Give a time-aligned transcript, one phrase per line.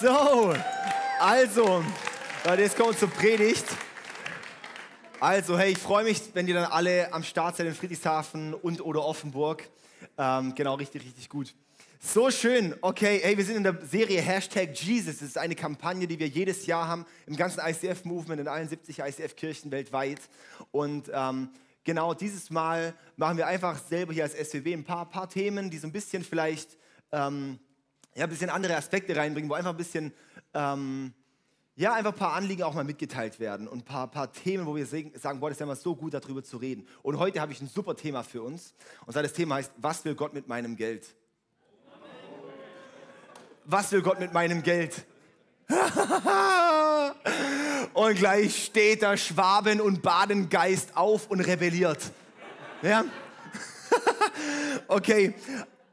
[0.00, 0.54] So,
[1.18, 1.84] also,
[2.56, 3.66] jetzt kommen wir zur Predigt.
[5.20, 8.80] Also, hey, ich freue mich, wenn ihr dann alle am Start seid in Friedrichshafen und
[8.80, 9.68] oder Offenburg.
[10.16, 11.54] Ähm, genau, richtig, richtig gut.
[11.98, 12.74] So schön.
[12.80, 15.18] Okay, hey, wir sind in der Serie Hashtag Jesus.
[15.18, 19.00] Das ist eine Kampagne, die wir jedes Jahr haben im ganzen ICF-Movement in allen 70
[19.00, 20.20] ICF-Kirchen weltweit.
[20.70, 21.50] Und ähm,
[21.84, 25.76] genau dieses Mal machen wir einfach selber hier als SWB ein paar, paar Themen, die
[25.76, 26.78] so ein bisschen vielleicht
[27.12, 27.58] ähm,
[28.14, 30.12] ja, ein bisschen andere Aspekte reinbringen, wo einfach ein bisschen
[30.54, 31.14] ähm,
[31.80, 34.76] ja, einfach ein paar Anliegen auch mal mitgeteilt werden und ein paar, paar Themen, wo
[34.76, 36.86] wir sagen, boah, das ist ja immer so gut, darüber zu reden.
[37.02, 38.74] Und heute habe ich ein super Thema für uns.
[39.06, 41.14] Und zwar das Thema heißt, was will Gott mit meinem Geld?
[43.64, 45.06] Was will Gott mit meinem Geld?
[47.94, 52.10] und gleich steht der Schwaben- und Badengeist auf und rebelliert.
[52.82, 53.04] Ja?
[54.88, 55.34] okay,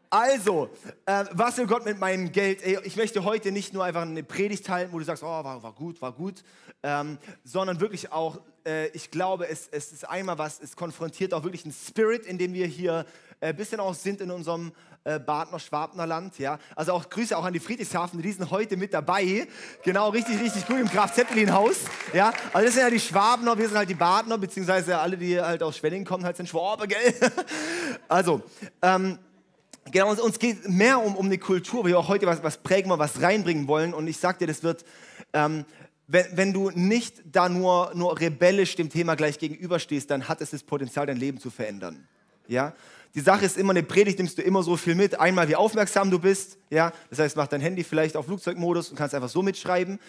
[0.09, 0.69] also,
[1.05, 2.65] äh, was will Gott mit meinem Geld?
[2.85, 5.73] Ich möchte heute nicht nur einfach eine Predigt halten, wo du sagst, oh, war, war
[5.73, 6.43] gut, war gut,
[6.83, 11.43] ähm, sondern wirklich auch, äh, ich glaube, es, es ist einmal was, es konfrontiert auch
[11.43, 13.05] wirklich einen Spirit, in dem wir hier
[13.41, 14.71] ein äh, bisschen auch sind in unserem
[15.03, 16.37] äh, Badner, Schwabner Land.
[16.39, 16.59] Ja?
[16.75, 19.47] Also auch Grüße auch an die Friedrichshafen, die sind heute mit dabei.
[19.83, 21.81] Genau, richtig, richtig gut im Graf Zeppelin-Haus.
[22.13, 22.33] Ja?
[22.51, 25.63] Also das sind ja die Schwabner, wir sind halt die Badner, beziehungsweise alle, die halt
[25.63, 27.13] aus Schwenning kommen, halt sind Schwabe, gell?
[28.07, 28.41] also,
[28.81, 29.17] ähm,
[29.91, 32.57] Genau, uns, uns geht mehr um, um eine Kultur, wo wir auch heute was, was
[32.57, 33.93] prägen wollen, was reinbringen wollen.
[33.93, 34.83] Und ich sag dir, das wird,
[35.33, 35.65] ähm,
[36.07, 40.51] wenn, wenn du nicht da nur, nur rebellisch dem Thema gleich gegenüberstehst, dann hat es
[40.51, 42.07] das Potenzial, dein Leben zu verändern.
[42.47, 42.73] Ja?
[43.15, 45.19] Die Sache ist immer, eine Predigt nimmst du immer so viel mit.
[45.19, 46.57] Einmal, wie aufmerksam du bist.
[46.69, 46.91] Ja?
[47.09, 49.99] Das heißt, mach dein Handy vielleicht auf Flugzeugmodus und kannst einfach so mitschreiben.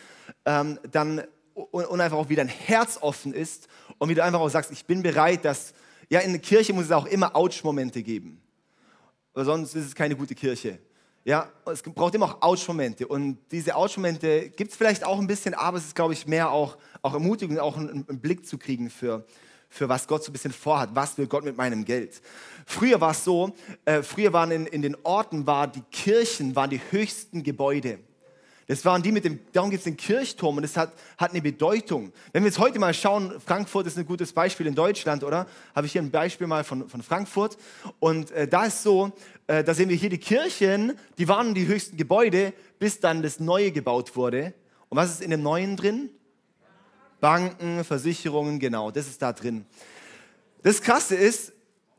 [0.45, 1.23] Ähm, dann,
[1.55, 3.69] und, und einfach auch, wie dein Herz offen ist
[3.99, 5.73] und wie du einfach auch sagst, ich bin bereit, dass,
[6.09, 8.41] ja, in der Kirche muss es auch immer Ouch-Momente geben
[9.39, 10.81] weil sonst ist es keine gute Kirche.
[11.25, 13.07] Ja, es braucht immer auch Ouch-Momente.
[13.07, 16.51] Und diese Ouch-Momente gibt es vielleicht auch ein bisschen, aber es ist, glaube ich, mehr
[16.51, 19.25] auch, auch ermutigend, auch einen, einen, Blick zu kriegen für,
[19.69, 20.91] für was Gott so ein bisschen vorhat.
[20.93, 22.21] Was will Gott mit meinem Geld?
[22.67, 23.55] Früher war es so,
[23.85, 28.01] äh, früher waren in, in den Orten, war die Kirchen waren die höchsten Gebäude.
[28.69, 31.41] Das waren die mit dem, darum gibt es den Kirchturm und das hat, hat eine
[31.41, 32.13] Bedeutung.
[32.33, 35.47] Wenn wir jetzt heute mal schauen, Frankfurt ist ein gutes Beispiel in Deutschland, oder?
[35.75, 37.57] Habe ich hier ein Beispiel mal von, von Frankfurt.
[37.99, 39.11] Und äh, da ist so,
[39.47, 43.41] äh, da sehen wir hier die Kirchen, die waren die höchsten Gebäude, bis dann das
[43.41, 44.53] Neue gebaut wurde.
[44.91, 46.11] Und was ist in dem Neuen drin?
[47.21, 49.65] Banken, Versicherungen, genau, das ist da drin.
[50.63, 51.55] Das Krasse ist,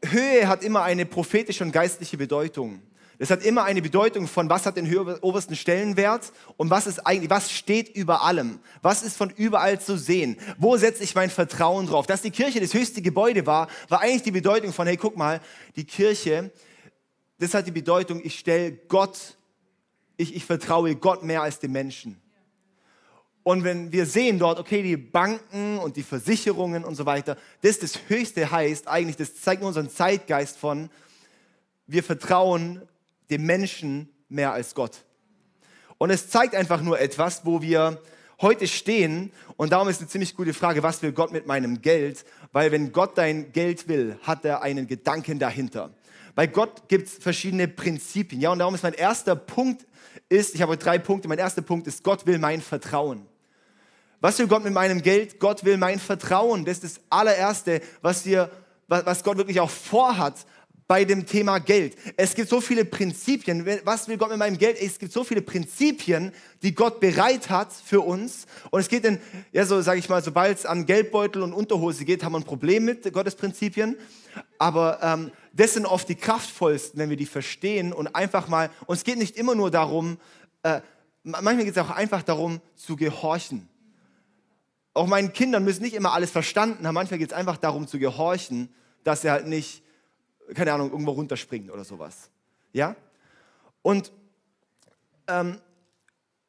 [0.05, 2.83] Höhe hat immer eine prophetische und geistliche Bedeutung.
[3.21, 7.29] Es hat immer eine Bedeutung von, was hat den obersten Stellenwert und was ist eigentlich,
[7.29, 8.59] was steht über allem?
[8.81, 10.37] Was ist von überall zu sehen?
[10.57, 12.07] Wo setze ich mein Vertrauen drauf?
[12.07, 15.41] Dass die Kirche das höchste Gebäude war, war eigentlich die Bedeutung von, hey, guck mal,
[15.75, 16.49] die Kirche,
[17.39, 19.35] das hat die Bedeutung, ich stelle Gott,
[20.15, 22.21] ich, ich vertraue Gott mehr als den Menschen.
[23.43, 27.79] Und wenn wir sehen dort, okay, die Banken und die Versicherungen und so weiter, das
[27.79, 30.89] das Höchste heißt, eigentlich, das zeigt unseren Zeitgeist von,
[31.85, 32.81] wir vertrauen
[33.29, 35.05] dem Menschen mehr als Gott.
[35.97, 38.01] Und es zeigt einfach nur etwas, wo wir
[38.41, 39.31] heute stehen.
[39.57, 42.23] Und darum ist eine ziemlich gute Frage, was will Gott mit meinem Geld?
[42.51, 45.93] Weil wenn Gott dein Geld will, hat er einen Gedanken dahinter.
[46.35, 48.41] Bei Gott gibt es verschiedene Prinzipien.
[48.41, 49.85] Ja, und darum ist mein erster Punkt
[50.29, 51.27] ist, ich habe drei Punkte.
[51.27, 53.25] Mein erster Punkt ist, Gott will mein Vertrauen.
[54.21, 55.39] Was will Gott mit meinem Geld?
[55.39, 56.65] Gott will mein Vertrauen.
[56.65, 58.49] Das ist das allererste, was wir,
[58.87, 60.45] was Gott wirklich auch vorhat
[60.89, 61.95] bei dem Thema Geld.
[62.17, 63.63] Es gibt so viele Prinzipien.
[63.83, 64.75] Was will Gott mit meinem Geld?
[64.81, 66.31] Es gibt so viele Prinzipien,
[66.63, 68.47] die Gott bereit hat für uns.
[68.71, 69.19] Und es geht in,
[69.51, 72.43] ja, so sage ich mal, sobald es an Geldbeutel und Unterhose geht, haben wir ein
[72.43, 73.97] Problem mit Gottes Prinzipien.
[74.57, 78.95] Aber ähm, das sind oft die kraftvollsten, wenn wir die verstehen und einfach mal, und
[78.95, 80.17] es geht nicht immer nur darum,
[80.63, 80.81] äh,
[81.21, 83.69] manchmal geht es auch einfach darum, zu gehorchen.
[84.95, 86.95] Auch meinen Kindern müssen nicht immer alles verstanden haben.
[86.95, 88.69] Manchmal geht es einfach darum, zu gehorchen,
[89.03, 89.83] dass sie halt nicht
[90.53, 92.29] keine Ahnung, irgendwo runterspringen oder sowas.
[92.73, 92.95] Ja?
[93.81, 94.11] Und
[95.27, 95.59] ähm,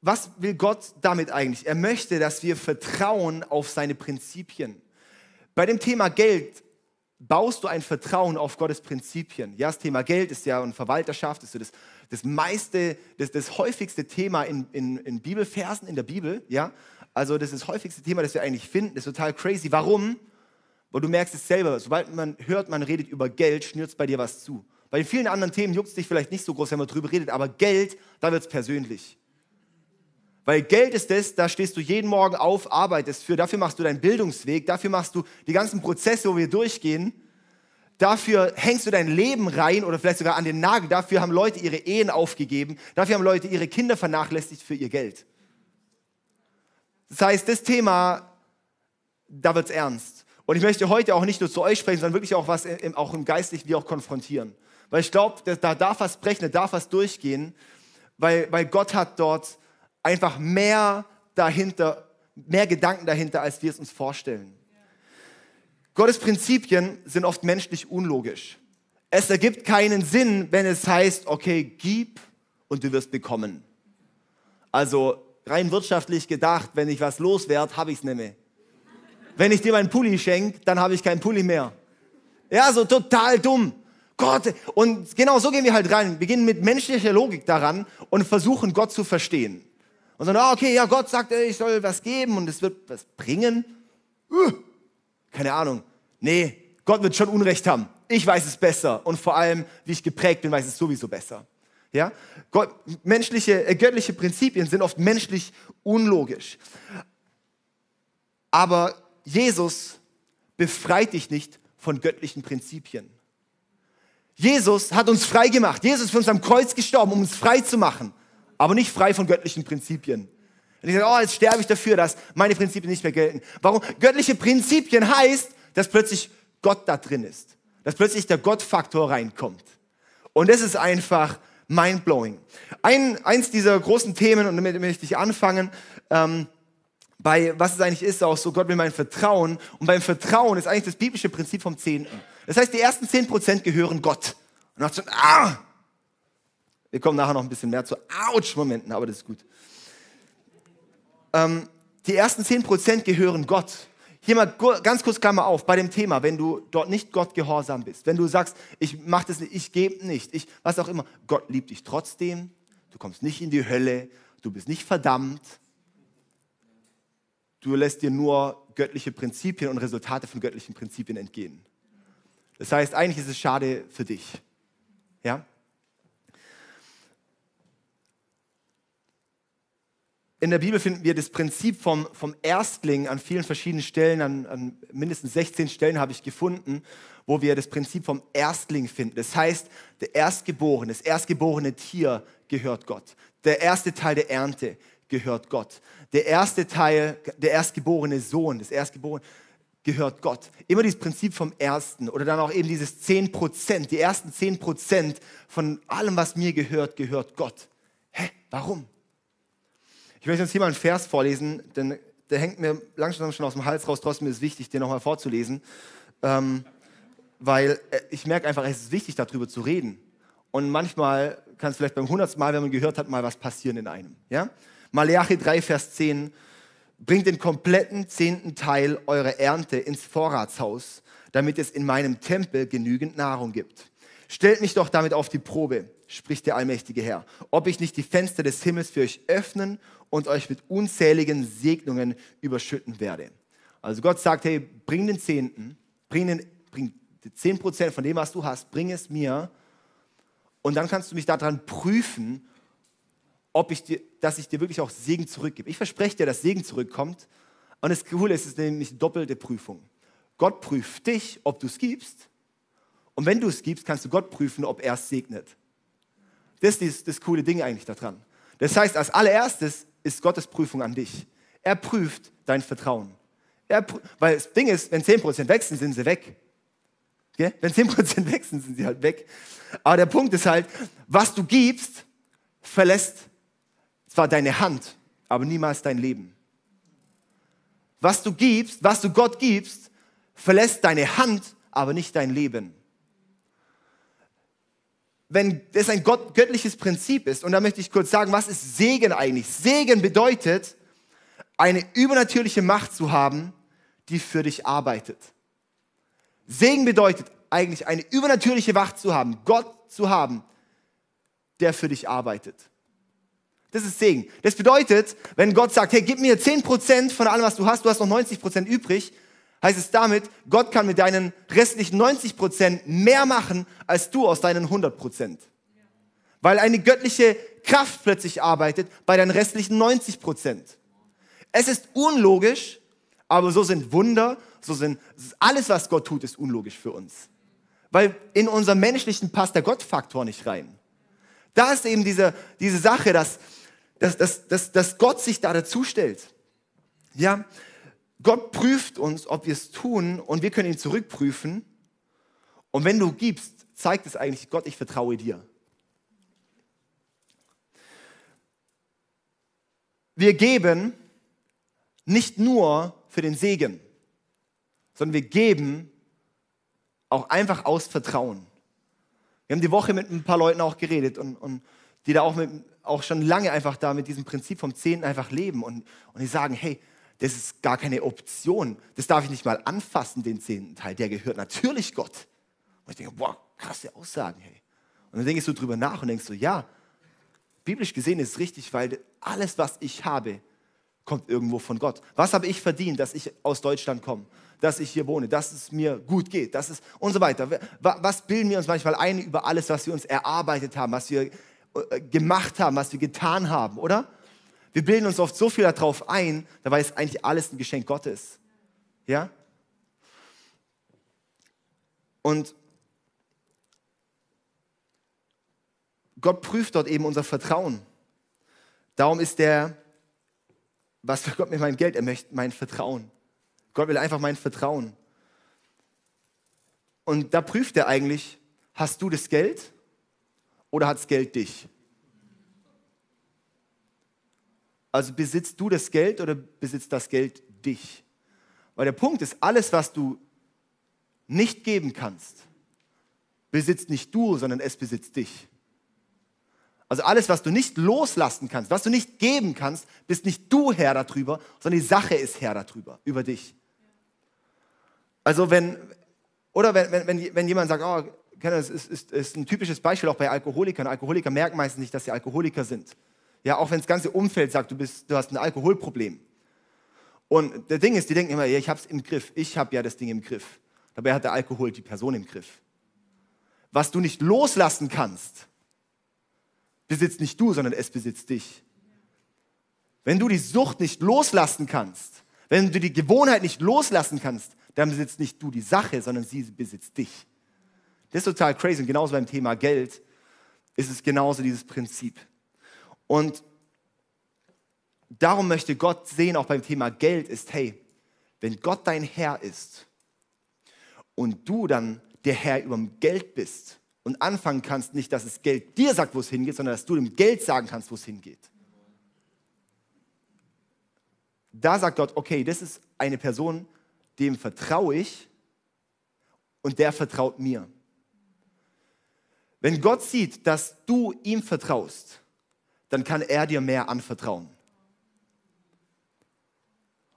[0.02, 1.66] was will Gott damit eigentlich?
[1.66, 4.80] Er möchte, dass wir vertrauen auf seine Prinzipien.
[5.54, 6.62] Bei dem Thema Geld
[7.18, 9.54] baust du ein Vertrauen auf Gottes Prinzipien.
[9.58, 11.70] Ja, das Thema Geld ist ja und Verwalterschaft, ist so das,
[12.08, 16.42] das meiste, das, das häufigste Thema in, in, in Bibelversen in der Bibel.
[16.48, 16.72] Ja,
[17.12, 18.94] also das ist das häufigste Thema, das wir eigentlich finden.
[18.94, 19.70] Das ist total crazy.
[19.70, 20.18] Warum?
[20.90, 24.06] Weil du merkst es selber, sobald man hört, man redet über Geld, schnürt es bei
[24.06, 24.64] dir was zu.
[24.90, 27.10] Bei den vielen anderen Themen juckt es dich vielleicht nicht so groß, wenn man drüber
[27.12, 29.16] redet, aber Geld, da wird es persönlich.
[30.44, 33.84] Weil Geld ist das, da stehst du jeden Morgen auf, arbeitest für, dafür machst du
[33.84, 37.12] deinen Bildungsweg, dafür machst du die ganzen Prozesse, wo wir durchgehen,
[37.98, 41.60] dafür hängst du dein Leben rein oder vielleicht sogar an den Nagel, dafür haben Leute
[41.60, 45.24] ihre Ehen aufgegeben, dafür haben Leute ihre Kinder vernachlässigt für ihr Geld.
[47.10, 48.36] Das heißt, das Thema,
[49.28, 50.19] da wird es ernst.
[50.50, 52.96] Und ich möchte heute auch nicht nur zu euch sprechen, sondern wirklich auch was im,
[52.96, 54.52] auch im Geistlichen wie auch konfrontieren.
[54.90, 57.54] Weil ich glaube, da darf was brechen, da darf was durchgehen,
[58.18, 59.58] weil, weil Gott hat dort
[60.02, 61.04] einfach mehr
[61.36, 62.04] dahinter,
[62.34, 64.52] mehr Gedanken dahinter, als wir es uns vorstellen.
[65.94, 68.58] Gottes Prinzipien sind oft menschlich unlogisch.
[69.08, 72.18] Es ergibt keinen Sinn, wenn es heißt, okay, gib
[72.66, 73.62] und du wirst bekommen.
[74.72, 78.34] Also rein wirtschaftlich gedacht, wenn ich was loswerde, habe ich es nicht mehr.
[79.40, 81.72] Wenn ich dir meinen Pulli schenke, dann habe ich keinen Pulli mehr.
[82.50, 83.72] Ja, so total dumm.
[84.18, 86.20] Gott, und genau so gehen wir halt rein.
[86.20, 89.64] Wir gehen mit menschlicher Logik daran und versuchen Gott zu verstehen.
[90.18, 93.06] Und sagen, ah, okay, ja, Gott sagt, ich soll was geben und es wird was
[93.16, 93.64] bringen.
[94.30, 94.52] Uh,
[95.30, 95.84] keine Ahnung.
[96.20, 97.88] Nee, Gott wird schon Unrecht haben.
[98.08, 99.06] Ich weiß es besser.
[99.06, 101.46] Und vor allem, wie ich geprägt bin, weiß es sowieso besser.
[101.92, 102.12] Ja?
[102.50, 106.58] Gott, menschliche, äh, göttliche Prinzipien sind oft menschlich unlogisch.
[108.50, 108.94] Aber
[109.32, 110.00] Jesus
[110.56, 113.08] befreit dich nicht von göttlichen Prinzipien.
[114.34, 115.84] Jesus hat uns frei gemacht.
[115.84, 118.12] Jesus ist für uns am Kreuz gestorben, um uns frei zu machen,
[118.58, 120.28] aber nicht frei von göttlichen Prinzipien.
[120.82, 123.40] Und ich sage, oh, jetzt sterbe ich dafür, dass meine Prinzipien nicht mehr gelten.
[123.60, 123.82] Warum?
[124.00, 126.30] Göttliche Prinzipien heißt, dass plötzlich
[126.62, 127.56] Gott da drin ist.
[127.84, 129.64] Dass plötzlich der Gottfaktor reinkommt.
[130.32, 131.38] Und das ist einfach
[131.68, 132.38] mindblowing.
[132.82, 135.70] Ein, eins dieser großen Themen, und damit möchte ich anfangen,
[136.10, 136.46] ähm,
[137.22, 139.58] bei was es eigentlich ist, auch so, Gott will mein Vertrauen.
[139.78, 142.20] Und beim Vertrauen ist eigentlich das biblische Prinzip vom Zehnten.
[142.46, 144.36] Das heißt, die ersten zehn Prozent gehören Gott.
[144.76, 145.58] Und dann so, ah!
[146.90, 147.96] Wir kommen nachher noch ein bisschen mehr zu
[148.32, 149.44] Autsch-Momenten, aber das ist gut.
[151.32, 151.68] Ähm,
[152.06, 153.72] die ersten zehn Prozent gehören Gott.
[154.22, 154.52] Hier mal
[154.82, 158.16] ganz kurz Klammer auf, bei dem Thema, wenn du dort nicht Gott gehorsam bist, wenn
[158.16, 161.70] du sagst, ich mache das nicht, ich gebe nicht, ich, was auch immer, Gott liebt
[161.70, 162.50] dich trotzdem,
[162.90, 164.08] du kommst nicht in die Hölle,
[164.42, 165.40] du bist nicht verdammt,
[167.60, 171.60] du lässt dir nur göttliche Prinzipien und Resultate von göttlichen Prinzipien entgehen.
[172.58, 174.40] Das heißt, eigentlich ist es schade für dich.
[175.22, 175.44] Ja?
[180.42, 184.46] In der Bibel finden wir das Prinzip vom, vom Erstling an vielen verschiedenen Stellen, an,
[184.46, 186.82] an mindestens 16 Stellen habe ich gefunden,
[187.26, 189.16] wo wir das Prinzip vom Erstling finden.
[189.16, 189.68] Das heißt,
[190.00, 193.14] der Erstgeborene, das erstgeborene Tier gehört Gott.
[193.44, 194.78] Der erste Teil der Ernte
[195.10, 195.80] gehört Gott.
[196.12, 199.24] Der erste Teil, der erstgeborene Sohn, das erstgeborene
[199.82, 200.50] gehört Gott.
[200.68, 204.58] Immer dieses Prinzip vom Ersten oder dann auch eben dieses 10 Prozent, die ersten 10
[204.58, 207.68] Prozent von allem, was mir gehört, gehört Gott.
[208.10, 208.30] Hä?
[208.50, 208.86] Warum?
[210.20, 211.98] Ich möchte uns hier mal einen Vers vorlesen, denn
[212.28, 214.00] der hängt mir langsam schon aus dem Hals raus.
[214.00, 215.62] Trotzdem ist es wichtig, den nochmal vorzulesen,
[216.22, 216.64] ähm,
[217.38, 219.98] weil äh, ich merke einfach, es ist wichtig, darüber zu reden.
[220.50, 223.76] Und manchmal kann es vielleicht beim hundertsten Mal, wenn man gehört hat, mal was passieren
[223.78, 224.16] in einem.
[224.28, 224.50] Ja?
[224.92, 226.32] Malachi 3, Vers 10.
[226.98, 231.02] Bringt den kompletten zehnten Teil eurer Ernte ins Vorratshaus,
[231.32, 233.90] damit es in meinem Tempel genügend Nahrung gibt.
[234.28, 238.02] Stellt mich doch damit auf die Probe, spricht der allmächtige Herr, ob ich nicht die
[238.02, 239.78] Fenster des Himmels für euch öffnen
[240.10, 243.30] und euch mit unzähligen Segnungen überschütten werde.
[243.82, 246.92] Also Gott sagt, hey, bring den Zehnten, bring, den, bring
[247.24, 249.50] die 10% von dem, was du hast, bring es mir
[250.62, 252.46] und dann kannst du mich daran prüfen,
[253.52, 255.68] ob ich dir, dass ich dir wirklich auch Segen zurückgebe.
[255.68, 257.28] Ich verspreche dir, dass Segen zurückkommt.
[257.80, 259.82] Und das Coole ist, es ist nämlich doppelte Prüfung.
[260.38, 262.28] Gott prüft dich, ob du es gibst.
[263.14, 265.56] Und wenn du es gibst, kannst du Gott prüfen, ob er es segnet.
[266.60, 268.22] Das ist das, coole Ding eigentlich daran.
[268.58, 271.26] Das heißt, als allererstes ist Gottes Prüfung an dich.
[271.62, 273.14] Er prüft dein Vertrauen.
[273.68, 273.84] Er,
[274.18, 276.36] weil das Ding ist, wenn 10% wechseln, sind sie weg.
[277.36, 279.26] Wenn 10% wechseln, sind sie halt weg.
[279.82, 280.66] Aber der Punkt ist halt,
[281.06, 282.04] was du gibst,
[282.60, 283.29] verlässt
[284.10, 286.36] zwar deine Hand, aber niemals dein Leben.
[288.02, 289.90] Was du gibst, was du Gott gibst,
[290.34, 292.74] verlässt deine Hand, aber nicht dein Leben
[295.30, 298.76] wenn das ein Gott, göttliches Prinzip ist, und da möchte ich kurz sagen, was ist
[298.76, 299.46] Segen eigentlich?
[299.46, 300.76] Segen bedeutet,
[301.56, 303.52] eine übernatürliche Macht zu haben,
[304.08, 305.18] die für dich arbeitet.
[306.48, 310.42] Segen bedeutet eigentlich eine übernatürliche Macht zu haben, Gott zu haben,
[311.60, 312.69] der für dich arbeitet.
[313.70, 314.26] Das ist Segen.
[314.42, 317.88] Das bedeutet, wenn Gott sagt, hey, gib mir 10% von allem, was du hast, du
[317.88, 319.12] hast noch 90% übrig,
[319.62, 324.40] heißt es damit, Gott kann mit deinen restlichen 90 Prozent mehr machen, als du aus
[324.40, 325.40] deinen 100 Prozent.
[326.40, 330.78] Weil eine göttliche Kraft plötzlich arbeitet bei deinen restlichen 90 Prozent.
[331.52, 332.80] Es ist unlogisch,
[333.28, 334.98] aber so sind Wunder, so sind
[335.38, 337.28] alles, was Gott tut, ist unlogisch für uns.
[337.90, 340.76] Weil in unserem menschlichen passt der Gottfaktor nicht rein.
[341.54, 343.38] Da ist eben diese, diese Sache, dass,
[344.00, 346.34] dass, dass, dass, dass Gott sich da dazu stellt.
[347.14, 347.44] Ja,
[348.22, 351.64] Gott prüft uns, ob wir es tun und wir können ihn zurückprüfen.
[352.70, 355.46] Und wenn du gibst, zeigt es eigentlich, Gott, ich vertraue dir.
[360.16, 360.94] Wir geben
[362.04, 363.80] nicht nur für den Segen,
[364.94, 365.90] sondern wir geben
[367.10, 368.46] auch einfach aus Vertrauen.
[369.46, 371.62] Wir haben die Woche mit ein paar Leuten auch geredet und, und
[372.06, 372.50] die da auch, mit,
[372.82, 376.26] auch schon lange einfach da mit diesem Prinzip vom Zehnten einfach leben und, und die
[376.26, 376.80] sagen, hey,
[377.18, 378.78] das ist gar keine Option.
[378.96, 380.94] Das darf ich nicht mal anfassen, den zehnten Teil.
[380.94, 382.26] Der gehört natürlich Gott.
[382.86, 384.62] Und ich denke, boah, krasse Aussagen, hey.
[385.12, 386.66] Und dann denkst du drüber nach und denkst so, ja,
[387.64, 390.40] biblisch gesehen ist es richtig, weil alles, was ich habe,
[391.04, 392.00] kommt irgendwo von Gott.
[392.14, 394.24] Was habe ich verdient, dass ich aus Deutschland komme?
[394.60, 397.48] dass ich hier wohne, dass es mir gut geht, dass es und so weiter.
[397.80, 401.30] Was bilden wir uns manchmal ein über alles, was wir uns erarbeitet haben, was wir
[402.10, 404.08] gemacht haben, was wir getan haben, oder?
[404.72, 408.38] Wir bilden uns oft so viel darauf ein, dabei ist eigentlich alles ein Geschenk Gottes.
[409.06, 409.30] Ja?
[412.22, 412.54] Und
[416.20, 417.80] Gott prüft dort eben unser Vertrauen.
[418.94, 419.76] Darum ist der,
[421.02, 421.96] was für Gott mit meinem Geld?
[421.96, 423.10] Er möchte mein Vertrauen.
[423.72, 424.94] Gott will einfach mein Vertrauen.
[427.04, 428.38] Und da prüft er eigentlich,
[428.74, 429.72] hast du das Geld
[430.70, 431.68] oder hat das Geld dich?
[434.92, 438.02] Also besitzt du das Geld oder besitzt das Geld dich?
[438.74, 440.18] Weil der Punkt ist, alles, was du
[441.26, 442.38] nicht geben kannst,
[443.50, 445.48] besitzt nicht du, sondern es besitzt dich.
[446.88, 450.72] Also alles, was du nicht loslassen kannst, was du nicht geben kannst, bist nicht du
[450.72, 453.54] Herr darüber, sondern die Sache ist Herr darüber, über dich.
[455.22, 455.76] Also wenn,
[456.52, 458.12] oder wenn, wenn, wenn jemand sagt, oh,
[458.42, 460.86] das ist, ist, ist ein typisches Beispiel auch bei Alkoholikern.
[460.86, 462.96] Alkoholiker merken meistens nicht, dass sie Alkoholiker sind.
[463.44, 466.20] Ja, auch wenn das ganze Umfeld sagt, du, bist, du hast ein Alkoholproblem.
[467.28, 469.32] Und der Ding ist, die denken immer, ja, ich habe es im Griff.
[469.34, 470.58] Ich habe ja das Ding im Griff.
[470.94, 472.60] Dabei hat der Alkohol die Person im Griff.
[473.72, 475.46] Was du nicht loslassen kannst,
[476.88, 478.64] besitzt nicht du, sondern es besitzt dich.
[480.02, 484.90] Wenn du die Sucht nicht loslassen kannst, wenn du die Gewohnheit nicht loslassen kannst, dann
[484.90, 487.26] besitzt nicht du die Sache, sondern sie besitzt dich.
[488.10, 488.82] Das ist total crazy.
[488.82, 490.00] Und genauso beim Thema Geld
[490.76, 492.18] ist es genauso dieses Prinzip.
[493.06, 493.42] Und
[495.08, 497.74] darum möchte Gott sehen, auch beim Thema Geld, ist, hey,
[498.40, 499.86] wenn Gott dein Herr ist
[501.14, 505.42] und du dann der Herr über dem Geld bist und anfangen kannst, nicht, dass das
[505.42, 508.04] Geld dir sagt, wo es hingeht, sondern dass du dem Geld sagen kannst, wo es
[508.04, 508.38] hingeht.
[511.52, 513.66] Da sagt Gott, okay, das ist eine Person,
[514.18, 515.28] dem vertraue ich
[516.62, 517.68] und der vertraut mir.
[519.60, 522.20] Wenn Gott sieht, dass du ihm vertraust,
[522.88, 524.48] dann kann er dir mehr anvertrauen.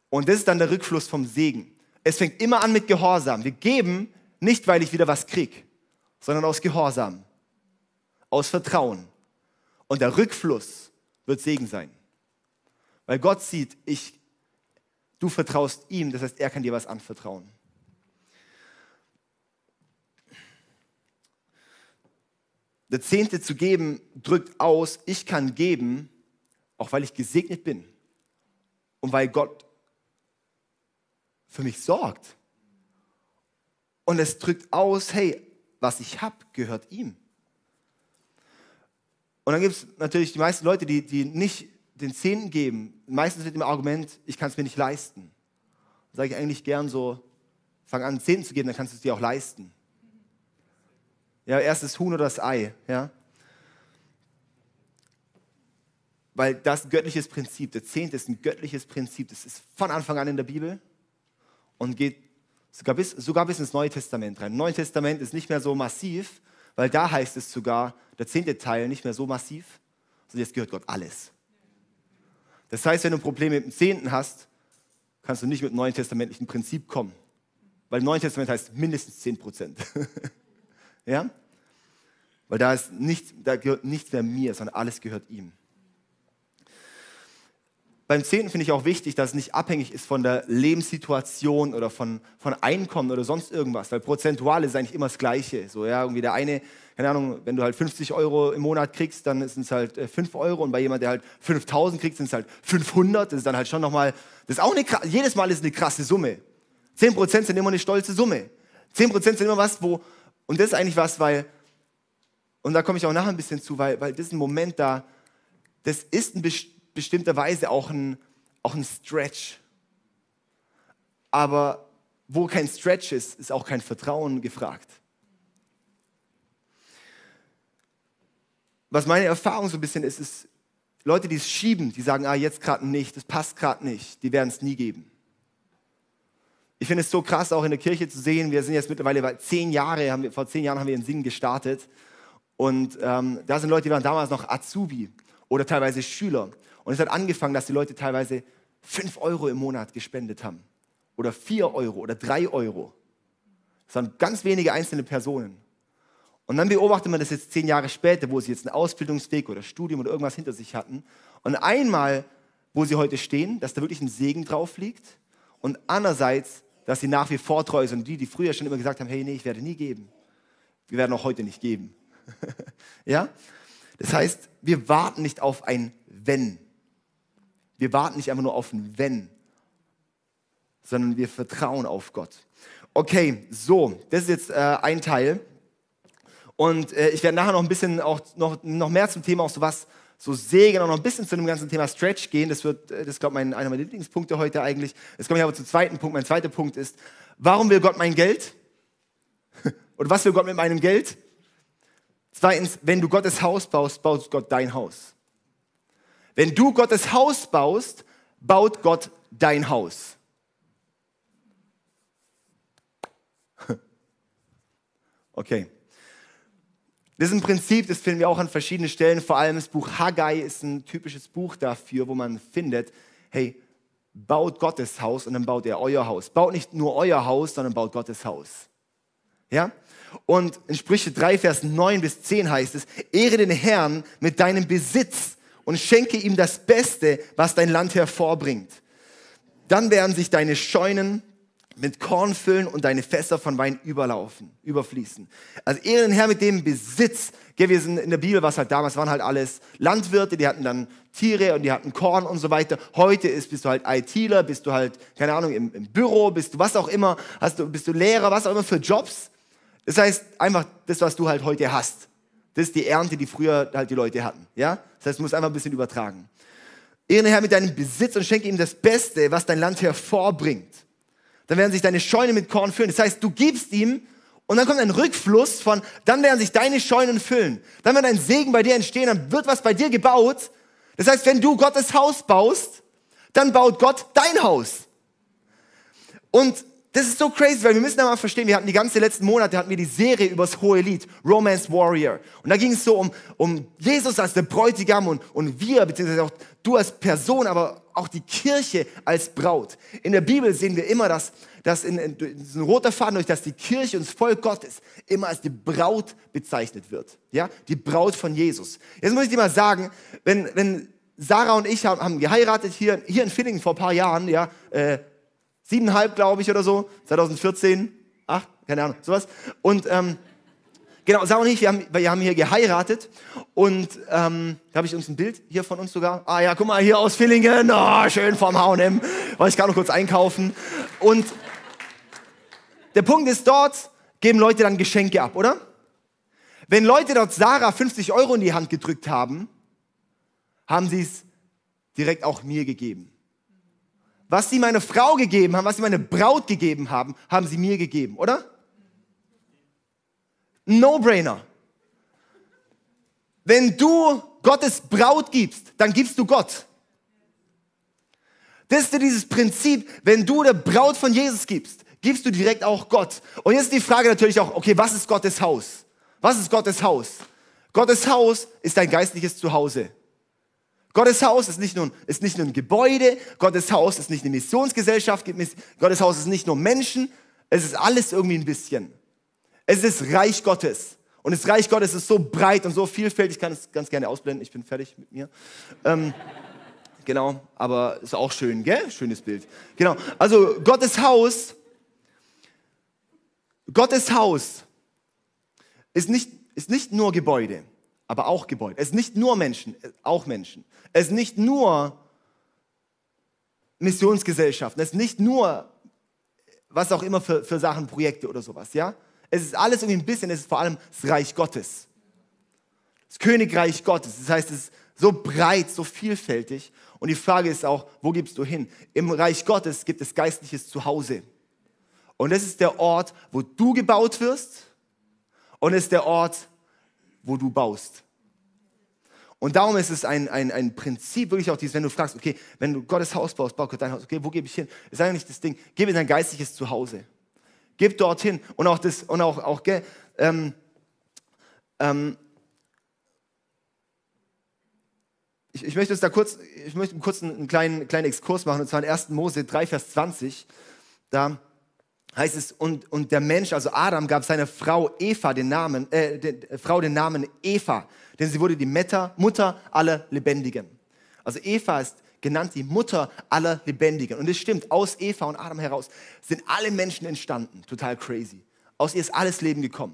[0.09, 1.75] Und das ist dann der Rückfluss vom Segen.
[2.03, 3.43] Es fängt immer an mit Gehorsam.
[3.43, 5.65] Wir geben nicht, weil ich wieder was krieg,
[6.19, 7.23] sondern aus Gehorsam,
[8.29, 9.07] aus Vertrauen.
[9.87, 10.91] Und der Rückfluss
[11.25, 11.89] wird Segen sein.
[13.05, 14.13] Weil Gott sieht, ich
[15.23, 17.47] Du vertraust ihm, das heißt, er kann dir was anvertrauen.
[22.93, 26.09] Der Zehnte zu geben drückt aus, ich kann geben,
[26.77, 27.85] auch weil ich gesegnet bin
[28.99, 29.65] und weil Gott
[31.47, 32.37] für mich sorgt.
[34.05, 35.41] Und es drückt aus, hey,
[35.79, 37.15] was ich habe, gehört ihm.
[39.43, 43.43] Und dann gibt es natürlich die meisten Leute, die, die nicht den Zehnten geben, meistens
[43.43, 45.31] mit dem Argument, ich kann es mir nicht leisten.
[46.11, 47.27] Da sage ich eigentlich gern so,
[47.85, 49.73] fang an, Zehnten zu geben, dann kannst du es dir auch leisten.
[51.45, 53.09] Ja, erst das Huhn oder das Ei, ja.
[56.35, 57.71] Weil das ist ein göttliches Prinzip.
[57.73, 59.27] Der Zehnte ist ein göttliches Prinzip.
[59.29, 60.79] Das ist von Anfang an in der Bibel
[61.77, 62.17] und geht
[62.71, 64.53] sogar bis, sogar bis ins Neue Testament rein.
[64.53, 66.41] Im Neuen Testament ist nicht mehr so massiv,
[66.75, 69.79] weil da heißt es sogar, der zehnte Teil nicht mehr so massiv,
[70.27, 71.31] sondern jetzt gehört Gott alles.
[72.69, 74.47] Das heißt, wenn du ein Problem mit dem Zehnten hast,
[75.21, 77.13] kannst du nicht mit dem neuen testamentlichen Prinzip kommen.
[77.89, 79.77] Weil im Neuen Testament heißt mindestens 10 Prozent.
[81.05, 81.29] ja?
[82.49, 85.51] Weil da, ist nichts, da gehört nichts mehr mir, sondern alles gehört ihm.
[88.07, 91.89] Beim Zehnten finde ich auch wichtig, dass es nicht abhängig ist von der Lebenssituation oder
[91.89, 95.69] von, von Einkommen oder sonst irgendwas, weil prozentual ist eigentlich immer das Gleiche.
[95.69, 96.61] So, ja, irgendwie der eine
[96.95, 100.33] keine Ahnung, wenn du halt 50 Euro im Monat kriegst, dann sind es halt 5
[100.33, 103.31] äh, Euro und bei jemand, der halt 5000 kriegt, sind es halt 500.
[103.31, 104.13] Das ist dann halt schon nochmal,
[104.47, 106.37] das ist auch eine, jedes Mal ist eine krasse Summe.
[106.99, 108.49] 10% sind immer eine stolze Summe.
[108.95, 110.01] 10% sind immer was, wo,
[110.45, 111.45] und das ist eigentlich was, weil,
[112.61, 115.05] und da komme ich auch nachher ein bisschen zu, weil, weil das Moment da,
[115.83, 116.41] das ist in
[116.93, 118.17] bestimmter Weise auch ein,
[118.61, 119.59] auch ein Stretch.
[121.31, 121.89] aber
[122.27, 124.89] wo kein Stretch ist, ist auch kein Vertrauen gefragt.
[128.89, 130.47] Was meine Erfahrung so ein bisschen ist, ist,
[131.03, 134.31] Leute, die es schieben, die sagen, ah, jetzt gerade nicht, das passt gerade nicht, die
[134.31, 135.11] werden es nie geben.
[136.83, 138.51] Ich finde es so krass, auch in der Kirche zu sehen.
[138.51, 141.01] Wir sind jetzt mittlerweile bei zehn Jahre, haben wir, vor zehn Jahren haben wir in
[141.01, 141.87] Singen gestartet.
[142.57, 145.09] Und ähm, da sind Leute, die waren damals noch Azubi
[145.47, 146.49] oder teilweise Schüler.
[146.83, 148.43] Und es hat angefangen, dass die Leute teilweise
[148.81, 150.61] fünf Euro im Monat gespendet haben.
[151.15, 152.93] Oder vier Euro oder drei Euro.
[153.87, 155.55] Das waren ganz wenige einzelne Personen.
[156.47, 159.61] Und dann beobachtet man das jetzt zehn Jahre später, wo sie jetzt einen Ausbildungsweg oder
[159.61, 161.05] Studium oder irgendwas hinter sich hatten.
[161.43, 162.25] Und einmal,
[162.73, 165.17] wo sie heute stehen, dass da wirklich ein Segen drauf liegt.
[165.61, 168.07] Und andererseits, dass sie nach wie vor treu sind.
[168.07, 170.09] Die, die früher schon immer gesagt haben, hey, nee, ich werde nie geben.
[170.87, 171.95] Wir werden auch heute nicht geben.
[173.05, 173.29] ja?
[173.97, 176.57] Das heißt, wir warten nicht auf ein Wenn.
[177.77, 179.29] Wir warten nicht einfach nur auf ein Wenn,
[180.83, 182.35] sondern wir vertrauen auf Gott.
[182.93, 185.39] Okay, so, das ist jetzt äh, ein Teil.
[186.55, 189.49] Und äh, ich werde nachher noch ein bisschen auch noch, noch mehr zum Thema auch
[189.49, 189.87] so was,
[190.17, 192.49] so Segen und noch ein bisschen zu dem ganzen Thema Stretch gehen.
[192.49, 194.93] Das wird, äh, das ist, glaube ich, einer meiner Lieblingspunkte heute eigentlich.
[195.17, 196.13] Jetzt komme ich aber zum zweiten Punkt.
[196.13, 196.97] Mein zweiter Punkt ist,
[197.37, 198.53] warum will Gott mein Geld?
[199.97, 201.17] Oder was will Gott mit meinem Geld?
[202.31, 205.13] Zweitens, wenn du Gottes Haus baust, baut Gott dein Haus.
[206.35, 208.05] Wenn du Gottes Haus baust,
[208.39, 210.17] baut Gott dein Haus.
[215.35, 215.67] Okay.
[217.31, 219.21] Ein Prinzip, das finden wir auch an verschiedenen Stellen.
[219.21, 222.91] Vor allem das Buch Haggai ist ein typisches Buch dafür, wo man findet,
[223.29, 223.61] hey,
[224.13, 226.29] baut Gottes Haus und dann baut er euer Haus.
[226.29, 228.67] Baut nicht nur euer Haus, sondern baut Gottes Haus.
[229.49, 229.71] Ja?
[230.25, 234.67] Und in Sprüche 3, Vers 9 bis 10 heißt es, ehre den Herrn mit deinem
[234.67, 238.69] Besitz und schenke ihm das Beste, was dein Land hervorbringt.
[239.67, 241.23] Dann werden sich deine Scheunen
[241.75, 245.27] mit Korn füllen und deine Fässer von Wein überlaufen, überfließen.
[245.65, 247.31] Also ehre den Herrn mit dem Besitz.
[247.55, 250.87] Wir sind in der Bibel, was halt damals waren halt alles Landwirte, die hatten dann
[251.13, 252.77] Tiere und die hatten Korn und so weiter.
[252.95, 256.53] Heute ist, bist du halt ITler, bist du halt, keine Ahnung, im, im Büro, bist
[256.53, 259.29] du was auch immer, hast du, bist du Lehrer, was auch immer für Jobs.
[259.85, 262.07] Das heißt, einfach das, was du halt heute hast.
[262.53, 264.47] Das ist die Ernte, die früher halt die Leute hatten.
[264.55, 264.79] Ja?
[264.99, 266.29] Das heißt, du musst einfach ein bisschen übertragen.
[267.07, 270.82] Ehre den Herrn mit deinem Besitz und schenke ihm das Beste, was dein Land hervorbringt
[271.47, 272.89] dann werden sich deine Scheunen mit Korn füllen.
[272.89, 274.01] Das heißt, du gibst ihm
[274.47, 277.61] und dann kommt ein Rückfluss von, dann werden sich deine Scheunen füllen.
[277.83, 280.51] Dann wird ein Segen bei dir entstehen, dann wird was bei dir gebaut.
[280.97, 282.83] Das heißt, wenn du Gottes Haus baust,
[283.33, 284.87] dann baut Gott dein Haus.
[286.31, 288.99] Und das ist so crazy, weil wir müssen da mal verstehen, wir hatten die ganze
[288.99, 292.19] letzten Monate hatten wir die Serie übers hohe Lied, Romance Warrior.
[292.43, 296.23] Und da ging es so um, um Jesus als der Bräutigam und, und wir, beziehungsweise
[296.23, 299.77] auch du als Person, aber auch die Kirche als Braut.
[300.01, 301.31] In der Bibel sehen wir immer, dass,
[301.63, 305.27] dass in, in, in roter Faden durch, dass die Kirche und das Volk Gottes immer
[305.27, 307.17] als die Braut bezeichnet wird.
[307.31, 308.79] Ja, die Braut von Jesus.
[309.01, 309.91] Jetzt muss ich dir mal sagen,
[310.23, 313.93] wenn, wenn Sarah und ich haben, haben geheiratet hier, hier in Villingen vor ein paar
[313.93, 314.99] Jahren, ja, äh,
[315.63, 317.91] siebeneinhalb, glaube ich, oder so, 2014,
[318.27, 319.27] acht, keine Ahnung, sowas.
[319.61, 320.17] Und ähm,
[321.05, 323.09] genau, Sarah und ich, wir haben, wir haben hier geheiratet
[323.53, 326.23] und ähm, da habe ich uns ein Bild hier von uns sogar.
[326.25, 329.01] Ah ja, guck mal, hier aus Villingen, oh, schön vom H&M,
[329.37, 330.55] wollte ich gerade noch kurz einkaufen.
[330.99, 331.25] Und
[332.95, 333.89] der Punkt ist, dort
[334.21, 335.57] geben Leute dann Geschenke ab, oder?
[336.67, 339.49] Wenn Leute dort Sarah 50 Euro in die Hand gedrückt haben,
[340.67, 341.23] haben sie es
[341.97, 343.11] direkt auch mir gegeben.
[344.29, 347.77] Was sie meine Frau gegeben haben, was sie meine Braut gegeben haben, haben sie mir
[347.77, 348.52] gegeben, oder?
[350.65, 351.41] No-brainer.
[353.43, 356.65] Wenn du Gottes Braut gibst, dann gibst du Gott.
[358.69, 362.89] Das ist dieses Prinzip, wenn du der Braut von Jesus gibst, gibst du direkt auch
[362.89, 363.21] Gott.
[363.43, 365.85] Und jetzt ist die Frage natürlich auch, okay, was ist Gottes Haus?
[366.21, 367.17] Was ist Gottes Haus?
[367.71, 369.89] Gottes Haus ist dein geistliches Zuhause.
[370.93, 374.29] Gottes Haus ist nicht, nur, ist nicht nur ein Gebäude, Gottes Haus ist nicht eine
[374.29, 375.25] Missionsgesellschaft,
[375.79, 377.11] Gottes Haus ist nicht nur Menschen,
[377.49, 378.93] es ist alles irgendwie ein bisschen.
[379.65, 380.97] Es ist Reich Gottes.
[381.21, 384.09] Und das Reich Gottes ist so breit und so vielfältig, ich kann es ganz gerne
[384.09, 385.29] ausblenden, ich bin fertig mit mir.
[385.85, 386.13] Ähm,
[387.05, 388.91] genau, aber ist auch schön, gell?
[388.91, 389.47] Schönes Bild.
[389.77, 391.55] Genau, also Gottes Haus,
[393.71, 394.63] Gottes Haus
[395.93, 397.63] ist nicht, ist nicht nur Gebäude
[398.13, 398.79] aber auch Gebäude.
[398.79, 400.63] Es ist nicht nur Menschen, auch Menschen.
[400.91, 401.97] Es ist nicht nur
[403.79, 404.81] Missionsgesellschaften.
[404.81, 405.69] Es ist nicht nur,
[406.69, 408.93] was auch immer für, für Sachen, Projekte oder sowas, ja?
[409.33, 411.87] Es ist alles irgendwie ein bisschen, es ist vor allem das Reich Gottes.
[413.09, 414.13] Das Königreich Gottes.
[414.19, 416.71] Das heißt, es ist so breit, so vielfältig.
[416.99, 418.69] Und die Frage ist auch, wo gibst du hin?
[418.93, 421.23] Im Reich Gottes gibt es geistliches Zuhause.
[422.15, 424.67] Und das ist der Ort, wo du gebaut wirst.
[425.57, 426.47] Und es ist der Ort,
[427.23, 428.03] wo du baust.
[429.39, 432.37] Und darum ist es ein, ein, ein Prinzip, wirklich auch dieses, wenn du fragst, okay,
[432.59, 434.67] wenn du Gottes Haus baust, bau Gott dein Haus, okay, wo gebe ich hin?
[434.91, 437.03] Ist eigentlich das Ding, in dein geistliches Zuhause.
[437.77, 438.39] Gib dorthin.
[438.55, 439.61] Und auch das, und auch, auch
[440.17, 440.53] ähm,
[441.79, 442.17] ähm,
[445.51, 448.61] ich, ich, möchte uns da kurz, ich möchte kurz einen, einen kleinen, kleinen Exkurs machen,
[448.61, 449.09] und zwar in 1.
[449.09, 450.47] Mose 3, Vers 20.
[451.09, 451.37] Da
[452.15, 456.19] heißt es, und, und der Mensch, also Adam, gab seiner Frau Eva den Namen, äh,
[456.19, 457.87] der Frau den Namen Eva
[458.19, 460.67] denn sie wurde die Mutter aller Lebendigen.
[461.23, 464.17] Also Eva ist genannt die Mutter aller Lebendigen.
[464.17, 465.89] Und es stimmt, aus Eva und Adam heraus
[466.21, 467.61] sind alle Menschen entstanden.
[467.67, 468.41] Total crazy.
[468.79, 469.93] Aus ihr ist alles Leben gekommen.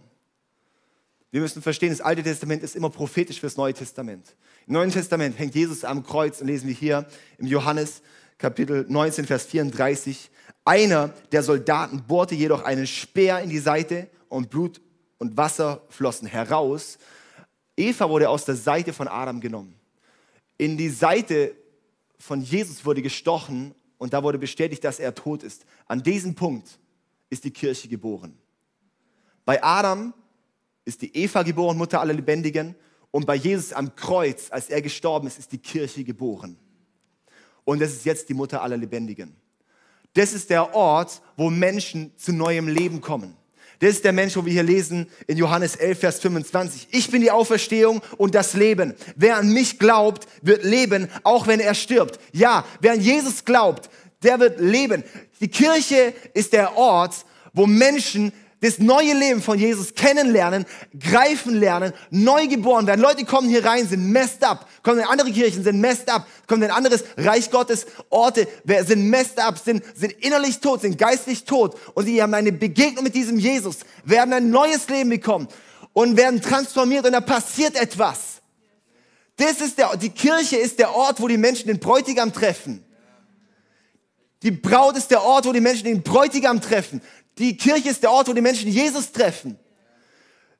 [1.31, 4.35] Wir müssen verstehen, das Alte Testament ist immer prophetisch fürs Neue Testament.
[4.65, 7.05] Im Neuen Testament hängt Jesus am Kreuz und lesen wir hier
[7.37, 8.01] im Johannes
[8.37, 10.31] Kapitel 19, Vers 34.
[10.65, 14.81] Einer der Soldaten bohrte jedoch einen Speer in die Seite und Blut
[15.17, 16.97] und Wasser flossen heraus.
[17.75, 19.75] Eva wurde aus der Seite von Adam genommen.
[20.57, 21.55] In die Seite
[22.19, 25.65] von Jesus wurde gestochen und da wurde bestätigt, dass er tot ist.
[25.87, 26.79] An diesem Punkt
[27.29, 28.37] ist die Kirche geboren.
[29.45, 30.13] Bei Adam
[30.85, 32.75] ist die Eva geboren, Mutter aller Lebendigen.
[33.11, 36.57] Und bei Jesus am Kreuz, als er gestorben ist, ist die Kirche geboren.
[37.63, 39.35] Und das ist jetzt die Mutter aller Lebendigen.
[40.13, 43.35] Das ist der Ort, wo Menschen zu neuem Leben kommen.
[43.79, 46.89] Das ist der Mensch, wo wir hier lesen in Johannes 11, Vers 25.
[46.91, 48.93] Ich bin die Auferstehung und das Leben.
[49.15, 52.19] Wer an mich glaubt, wird leben, auch wenn er stirbt.
[52.33, 53.89] Ja, wer an Jesus glaubt,
[54.21, 55.03] der wird leben.
[55.39, 60.65] Die Kirche ist der Ort, wo Menschen das neue Leben von Jesus kennenlernen,
[60.99, 63.01] greifen lernen, neu geboren werden.
[63.01, 66.63] Leute kommen hier rein, sind messed up, kommen in andere Kirchen, sind messed up, kommen
[66.63, 68.47] in anderes Reich Gottes Orte,
[68.85, 73.05] sind messed up, sind, sind innerlich tot, sind geistlich tot und sie haben eine Begegnung
[73.05, 75.47] mit diesem Jesus, werden ein neues Leben bekommen
[75.93, 78.41] und werden transformiert und da passiert etwas.
[79.37, 82.83] Das ist der, die Kirche ist der Ort, wo die Menschen den Bräutigam treffen.
[84.43, 87.01] Die Braut ist der Ort, wo die Menschen den Bräutigam treffen.
[87.39, 89.57] Die Kirche ist der Ort, wo die Menschen Jesus treffen.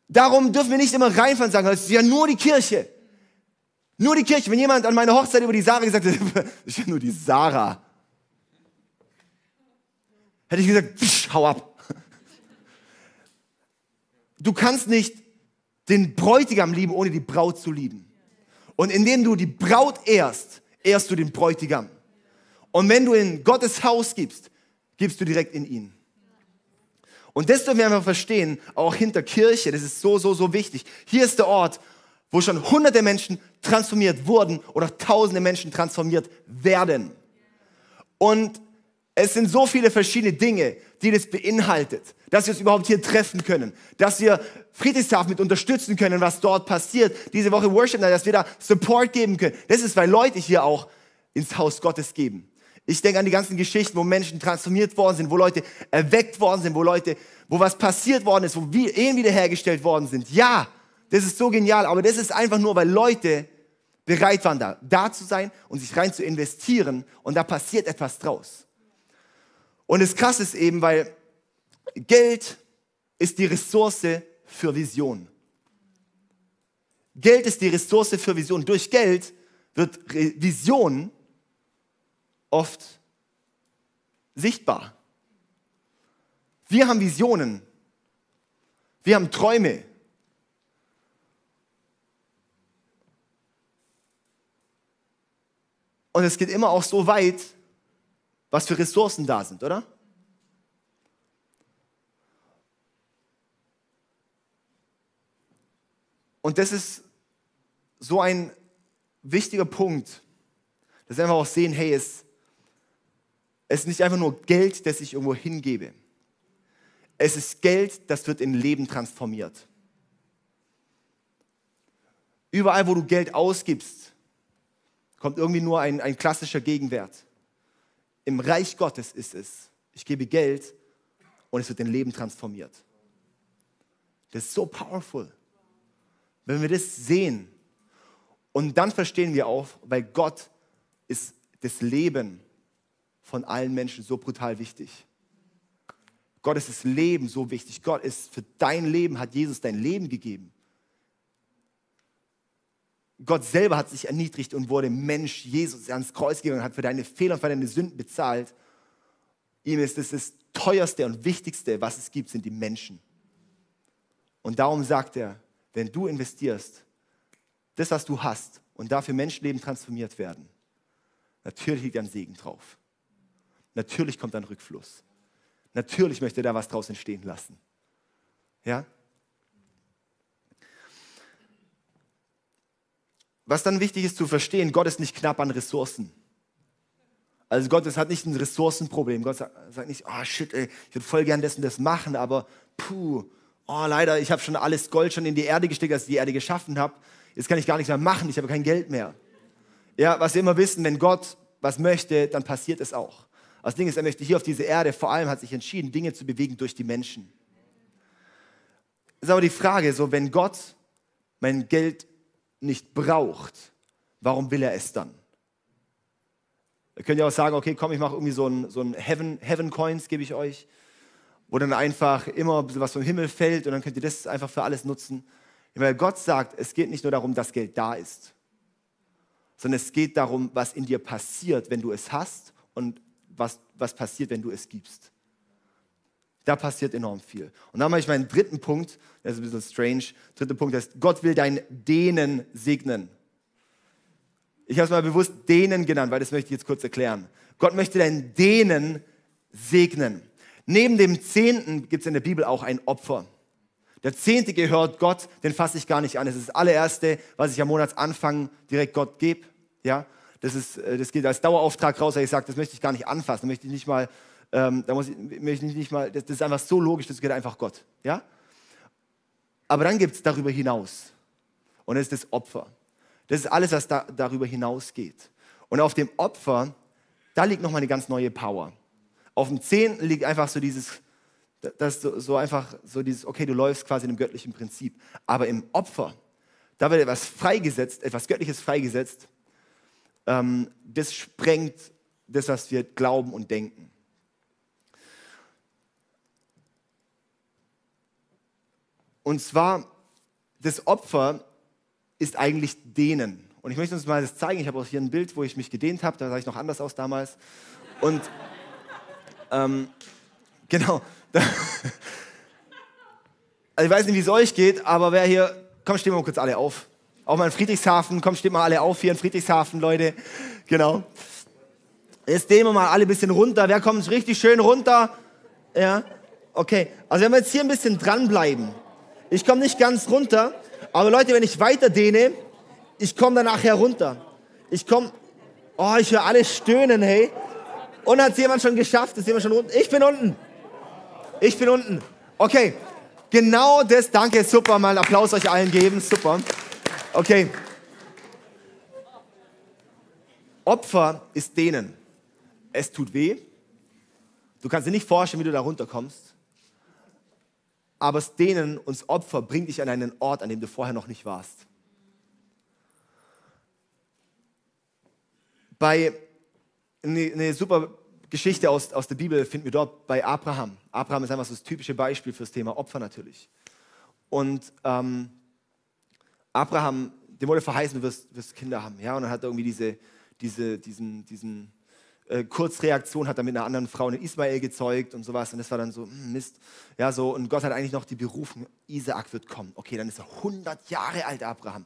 [0.08, 2.90] Darum dürfen wir nicht immer reinfahren und sagen, es ist ja nur die Kirche.
[3.98, 4.50] Nur die Kirche.
[4.50, 7.12] Wenn jemand an meiner Hochzeit über die Sarah gesagt hätte, das ist ja nur die
[7.12, 7.84] Sarah.
[10.48, 11.66] Hätte ich gesagt, psch, hau ab.
[14.40, 15.16] Du kannst nicht
[15.90, 18.10] den Bräutigam lieben, ohne die Braut zu lieben.
[18.78, 21.90] Und indem du die Braut ehrst, ehrst du den Bräutigam.
[22.72, 24.50] Und wenn du in Gottes Haus gibst,
[24.96, 25.99] gibst du direkt in ihn.
[27.34, 30.84] Und das dürfen wir einfach verstehen, auch hinter Kirche, das ist so, so, so wichtig.
[31.06, 31.80] Hier ist der Ort,
[32.32, 37.12] wo schon hunderte Menschen transformiert wurden oder tausende Menschen transformiert werden.
[38.18, 38.62] Und
[39.16, 43.44] es sind so viele verschiedene Dinge, die das beinhaltet, dass wir uns überhaupt hier treffen
[43.44, 44.40] können, dass wir
[44.72, 49.38] Friedrichshafen mit unterstützen können, was dort passiert, diese Woche Worship, dass wir da Support geben
[49.38, 49.56] können.
[49.68, 50.88] Das ist, weil Leute hier auch
[51.34, 52.50] ins Haus Gottes geben.
[52.86, 56.62] Ich denke an die ganzen Geschichten, wo Menschen transformiert worden sind, wo Leute erweckt worden
[56.62, 57.16] sind, wo Leute,
[57.48, 60.30] wo was passiert worden ist, wo Ehen wiederhergestellt worden sind.
[60.32, 60.68] Ja,
[61.10, 63.48] das ist so genial, aber das ist einfach nur, weil Leute
[64.06, 68.18] bereit waren, da, da zu sein und sich rein zu investieren und da passiert etwas
[68.18, 68.66] draus.
[69.86, 71.14] Und das Krasse ist eben, weil
[71.96, 72.58] Geld
[73.18, 74.06] ist die Ressource
[74.46, 75.28] für Vision.
[77.16, 78.64] Geld ist die Ressource für Vision.
[78.64, 79.34] Durch Geld
[79.76, 80.00] wird
[80.42, 81.12] Vision
[82.50, 83.00] oft
[84.36, 84.94] sichtbar.
[86.68, 87.62] Wir haben Visionen.
[89.04, 89.84] Wir haben Träume.
[96.12, 97.42] Und es geht immer auch so weit,
[98.50, 99.84] was für Ressourcen da sind, oder?
[106.42, 107.04] Und das ist
[108.00, 108.52] so ein
[109.22, 110.24] wichtiger Punkt,
[111.08, 112.24] dass wir einfach auch sehen, hey, es,
[113.70, 115.94] es ist nicht einfach nur Geld, das ich irgendwo hingebe.
[117.20, 119.68] Es ist Geld, das wird in Leben transformiert.
[122.50, 124.12] Überall, wo du Geld ausgibst,
[125.18, 127.26] kommt irgendwie nur ein, ein klassischer Gegenwert.
[128.26, 130.74] Im Reich Gottes ist es, ich gebe Geld
[131.52, 132.74] und es wird in Leben transformiert.
[134.32, 135.32] Das ist so powerful.
[136.46, 137.48] Wenn wir das sehen
[138.52, 140.50] und dann verstehen wir auch, weil Gott
[141.08, 142.40] ist das Leben
[143.30, 145.06] von allen Menschen so brutal wichtig.
[146.42, 147.84] Gott ist das Leben so wichtig.
[147.84, 150.52] Gott ist für dein Leben, hat Jesus dein Leben gegeben.
[153.24, 157.04] Gott selber hat sich erniedrigt und wurde Mensch, Jesus, ans Kreuz gegangen, hat für deine
[157.04, 158.54] Fehler und für deine Sünden bezahlt.
[159.66, 163.00] Ihm ist es das teuerste und wichtigste, was es gibt, sind die Menschen.
[164.42, 165.38] Und darum sagt er,
[165.74, 166.86] wenn du investierst,
[167.76, 170.48] das, was du hast, und dafür Menschenleben transformiert werden,
[171.44, 172.79] natürlich liegt ein Segen drauf.
[173.76, 175.04] Natürlich kommt ein Rückfluss.
[175.74, 177.58] Natürlich möchte da was draus entstehen lassen.
[178.66, 178.86] Ja?
[183.46, 186.12] Was dann wichtig ist zu verstehen, Gott ist nicht knapp an Ressourcen.
[187.50, 189.24] Also Gott ist, hat nicht ein Ressourcenproblem.
[189.24, 192.16] Gott sagt, sagt nicht, oh shit, ey, ich würde voll gern das und das machen,
[192.16, 192.46] aber
[192.78, 193.24] puh,
[193.66, 196.16] oh leider, ich habe schon alles Gold schon in die Erde gesteckt, als ich die
[196.18, 196.94] Erde geschaffen habe.
[197.36, 199.16] Jetzt kann ich gar nichts mehr machen, ich habe kein Geld mehr.
[199.98, 203.26] Ja, was wir immer wissen, wenn Gott was möchte, dann passiert es auch.
[203.62, 206.14] Das Ding ist, er möchte hier auf diese Erde, vor allem hat sich entschieden, Dinge
[206.14, 207.32] zu bewegen durch die Menschen.
[209.22, 210.76] Ist aber die Frage, so wenn Gott
[211.40, 212.08] mein Geld
[212.62, 213.74] nicht braucht,
[214.22, 215.14] warum will er es dann?
[216.96, 219.40] Ihr könnt ja auch sagen, okay, komm, ich mache irgendwie so ein, so ein Heaven,
[219.42, 220.68] Heaven Coins, gebe ich euch,
[221.48, 224.64] wo dann einfach immer was vom Himmel fällt und dann könnt ihr das einfach für
[224.64, 225.26] alles nutzen.
[225.76, 228.34] Weil Gott sagt, es geht nicht nur darum, dass Geld da ist,
[229.56, 233.02] sondern es geht darum, was in dir passiert, wenn du es hast und
[233.40, 235.12] was, was passiert, wenn du es gibst.
[236.46, 237.52] Da passiert enorm viel.
[237.72, 240.04] Und dann mache ich meinen dritten Punkt, der ist ein bisschen strange.
[240.36, 243.10] Dritter Punkt ist, Gott will dein Dehnen segnen.
[244.66, 247.28] Ich habe es mal bewusst Dehnen genannt, weil das möchte ich jetzt kurz erklären.
[247.58, 249.04] Gott möchte dein Dehnen
[249.52, 250.22] segnen.
[250.66, 253.26] Neben dem Zehnten gibt es in der Bibel auch ein Opfer.
[254.04, 256.26] Der Zehnte gehört Gott, den fasse ich gar nicht an.
[256.26, 259.48] Das ist das allererste, was ich am Monatsanfang direkt Gott gebe.
[259.84, 260.06] Ja,
[260.40, 262.92] das, ist, äh, das geht als Dauerauftrag raus, weil ich sage, das möchte ich gar
[262.92, 264.10] nicht anfassen, möchte ich nicht mal,
[264.52, 267.22] ähm, da muss ich, möchte ich nicht mal, das, das ist einfach so logisch, das
[267.22, 267.84] gehört einfach Gott.
[268.04, 268.22] Ja?
[269.68, 271.14] Aber dann gibt es darüber hinaus.
[271.86, 272.68] Und das ist das Opfer.
[273.28, 275.30] Das ist alles, was da, darüber hinausgeht.
[275.70, 276.74] Und auf dem Opfer,
[277.36, 278.74] da liegt nochmal eine ganz neue Power.
[279.36, 281.02] Auf dem Zehnten liegt einfach so dieses,
[281.78, 285.00] das so, so einfach so dieses, okay, du läufst quasi in einem göttlichen Prinzip.
[285.26, 286.14] Aber im Opfer,
[286.78, 289.28] da wird etwas freigesetzt, etwas Göttliches freigesetzt,
[290.30, 291.74] ähm, das sprengt
[292.28, 293.90] das, was wir glauben und denken.
[299.24, 299.86] Und zwar,
[300.60, 301.44] das Opfer
[302.20, 303.50] ist eigentlich dehnen.
[303.62, 304.62] Und ich möchte uns mal das zeigen.
[304.62, 306.18] Ich habe auch hier ein Bild, wo ich mich gedehnt habe.
[306.18, 307.36] Da sah ich noch anders aus damals.
[308.00, 308.22] Und
[309.52, 309.90] ähm,
[310.68, 311.02] genau,
[313.76, 316.24] also ich weiß nicht, wie es euch geht, aber wer hier, komm, stehen wir mal
[316.24, 316.89] kurz alle auf.
[317.30, 320.16] Auch mal in Friedrichshafen, komm, steht mal alle auf hier in Friedrichshafen, Leute.
[320.66, 321.04] Genau.
[322.26, 323.70] Jetzt dehnen wir mal alle ein bisschen runter.
[323.70, 325.12] Wer kommt richtig schön runter?
[325.76, 326.02] Ja,
[326.56, 326.88] okay.
[327.08, 328.70] Also wenn wir jetzt hier ein bisschen dranbleiben.
[329.30, 330.56] Ich komme nicht ganz runter,
[330.92, 332.32] aber Leute, wenn ich weiter dehne,
[332.98, 334.16] ich komme dann nachher runter.
[334.72, 335.12] Ich komme,
[335.78, 337.30] oh, ich höre alle stöhnen, hey.
[338.06, 339.20] Und hat es jemand schon geschafft?
[339.20, 339.70] Ist jemand schon unten?
[339.80, 340.36] Ich bin unten.
[341.42, 342.02] Ich bin unten.
[342.40, 342.74] Okay,
[343.30, 346.40] genau das, danke, super, mal einen Applaus euch allen geben, super.
[347.20, 347.50] Okay.
[350.64, 351.94] Opfer ist denen.
[352.72, 353.42] Es tut weh.
[354.62, 356.34] Du kannst dir nicht vorstellen, wie du da runterkommst.
[358.00, 361.08] Aber es denen uns Opfer bringt dich an einen Ort, an dem du vorher noch
[361.08, 361.68] nicht warst.
[365.78, 366.14] Bei
[367.04, 367.90] eine, eine super
[368.30, 370.78] Geschichte aus, aus der Bibel finden wir dort bei Abraham.
[370.94, 373.50] Abraham ist einfach so das typische Beispiel für das Thema Opfer natürlich.
[374.30, 375.32] Und ähm,
[376.54, 379.00] Abraham, dem wurde verheißen, du wirst, wirst, Kinder haben.
[379.00, 379.16] Ja?
[379.16, 379.98] Und dann hat er irgendwie diese,
[380.42, 381.72] diese, diesen, diesen
[382.28, 385.52] äh, Kurzreaktion, hat er mit einer anderen Frau einen Ismael gezeugt und sowas.
[385.54, 386.60] Und das war dann so, hm, Mist.
[386.98, 389.72] Ja, so, und Gott hat eigentlich noch die Berufung, Isaak wird kommen.
[389.76, 391.86] Okay, dann ist er 100 Jahre alt, Abraham.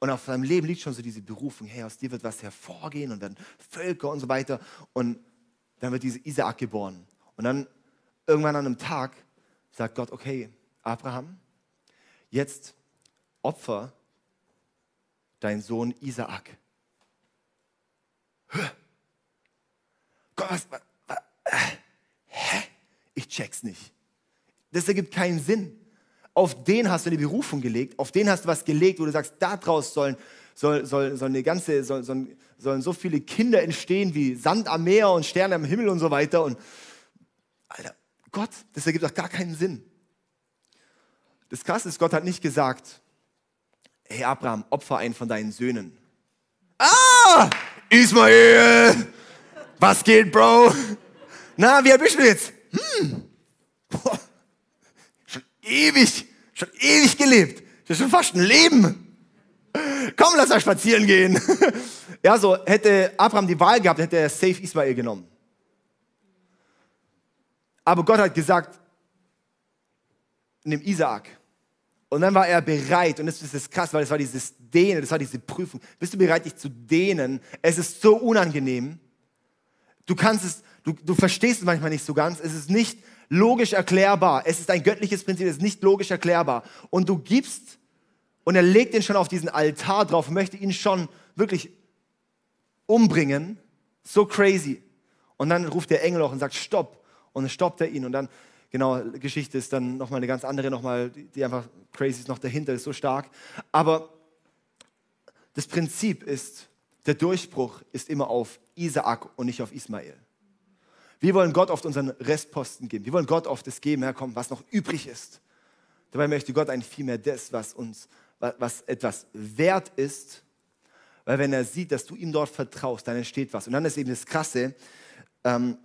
[0.00, 3.10] Und auf seinem Leben liegt schon so diese Berufung, hey, aus dir wird was hervorgehen
[3.10, 3.36] und werden
[3.70, 4.60] Völker und so weiter.
[4.92, 5.18] Und
[5.80, 7.06] dann wird dieser Isaak geboren.
[7.36, 7.66] Und dann
[8.26, 9.16] irgendwann an einem Tag
[9.72, 10.50] sagt Gott, okay,
[10.82, 11.38] Abraham,
[12.34, 12.74] jetzt
[13.42, 13.92] opfer
[15.40, 16.50] deinen Sohn Isaak.
[20.36, 21.18] Gott, was, was, was,
[22.26, 22.62] hä?
[23.14, 23.92] Ich check's nicht.
[24.72, 25.80] Das ergibt keinen Sinn
[26.34, 29.12] auf den hast du eine Berufung gelegt, auf den hast du was gelegt, wo du
[29.12, 30.16] sagst, daraus sollen,
[30.54, 34.82] soll, soll, soll eine ganze, soll, sollen, sollen so viele Kinder entstehen wie Sand am
[34.82, 36.42] Meer und Sterne am Himmel und so weiter.
[36.42, 36.58] Und
[37.68, 37.94] Alter,
[38.32, 39.84] Gott, das ergibt doch gar keinen Sinn.
[41.54, 43.00] Das Krasse ist, Gott hat nicht gesagt,
[44.08, 45.96] hey Abraham, opfer einen von deinen Söhnen.
[46.78, 47.48] Ah,
[47.88, 49.06] Ismael,
[49.78, 50.74] was geht, Bro?
[51.56, 52.52] Na, wie alt bist du jetzt?
[52.72, 53.22] Hm,
[53.88, 54.18] boah,
[55.62, 57.62] ewig, schon ewig gelebt.
[57.86, 59.16] Das ist schon fast ein Leben.
[60.16, 61.40] komm, lass mal spazieren gehen.
[62.24, 65.28] ja, so hätte Abraham die Wahl gehabt, hätte er safe Ismael genommen.
[67.84, 68.76] Aber Gott hat gesagt,
[70.64, 71.28] nimm Isaak.
[72.08, 75.10] Und dann war er bereit, und das ist krass, weil es war dieses Dehnen, das
[75.10, 75.80] war diese Prüfung.
[75.98, 77.40] Bist du bereit, dich zu dehnen?
[77.62, 78.98] Es ist so unangenehm.
[80.06, 82.40] Du kannst es, du, du verstehst es manchmal nicht so ganz.
[82.40, 84.42] Es ist nicht logisch erklärbar.
[84.46, 86.62] Es ist ein göttliches Prinzip, es ist nicht logisch erklärbar.
[86.90, 87.78] Und du gibst,
[88.44, 91.70] und er legt ihn schon auf diesen Altar drauf, möchte ihn schon wirklich
[92.86, 93.58] umbringen.
[94.04, 94.82] So crazy.
[95.36, 97.04] Und dann ruft der Engel auch und sagt, stopp.
[97.32, 98.04] Und dann stoppt er ihn.
[98.04, 98.28] Und dann,
[98.74, 102.72] genau, Geschichte ist dann nochmal eine ganz andere, nochmal, die einfach crazy ist, noch dahinter,
[102.72, 103.30] ist so stark.
[103.70, 104.12] Aber
[105.52, 106.66] das Prinzip ist,
[107.06, 110.16] der Durchbruch ist immer auf Isaak und nicht auf Ismael.
[111.20, 113.04] Wir wollen Gott oft unseren Restposten geben.
[113.04, 115.40] Wir wollen Gott oft das geben, Herr, was noch übrig ist.
[116.10, 118.08] Dabei möchte Gott eigentlich vielmehr das, was uns,
[118.40, 120.42] was etwas wert ist,
[121.24, 123.68] weil wenn er sieht, dass du ihm dort vertraust, dann entsteht was.
[123.68, 124.74] Und dann ist eben das Krasse,
[125.44, 125.78] ähm,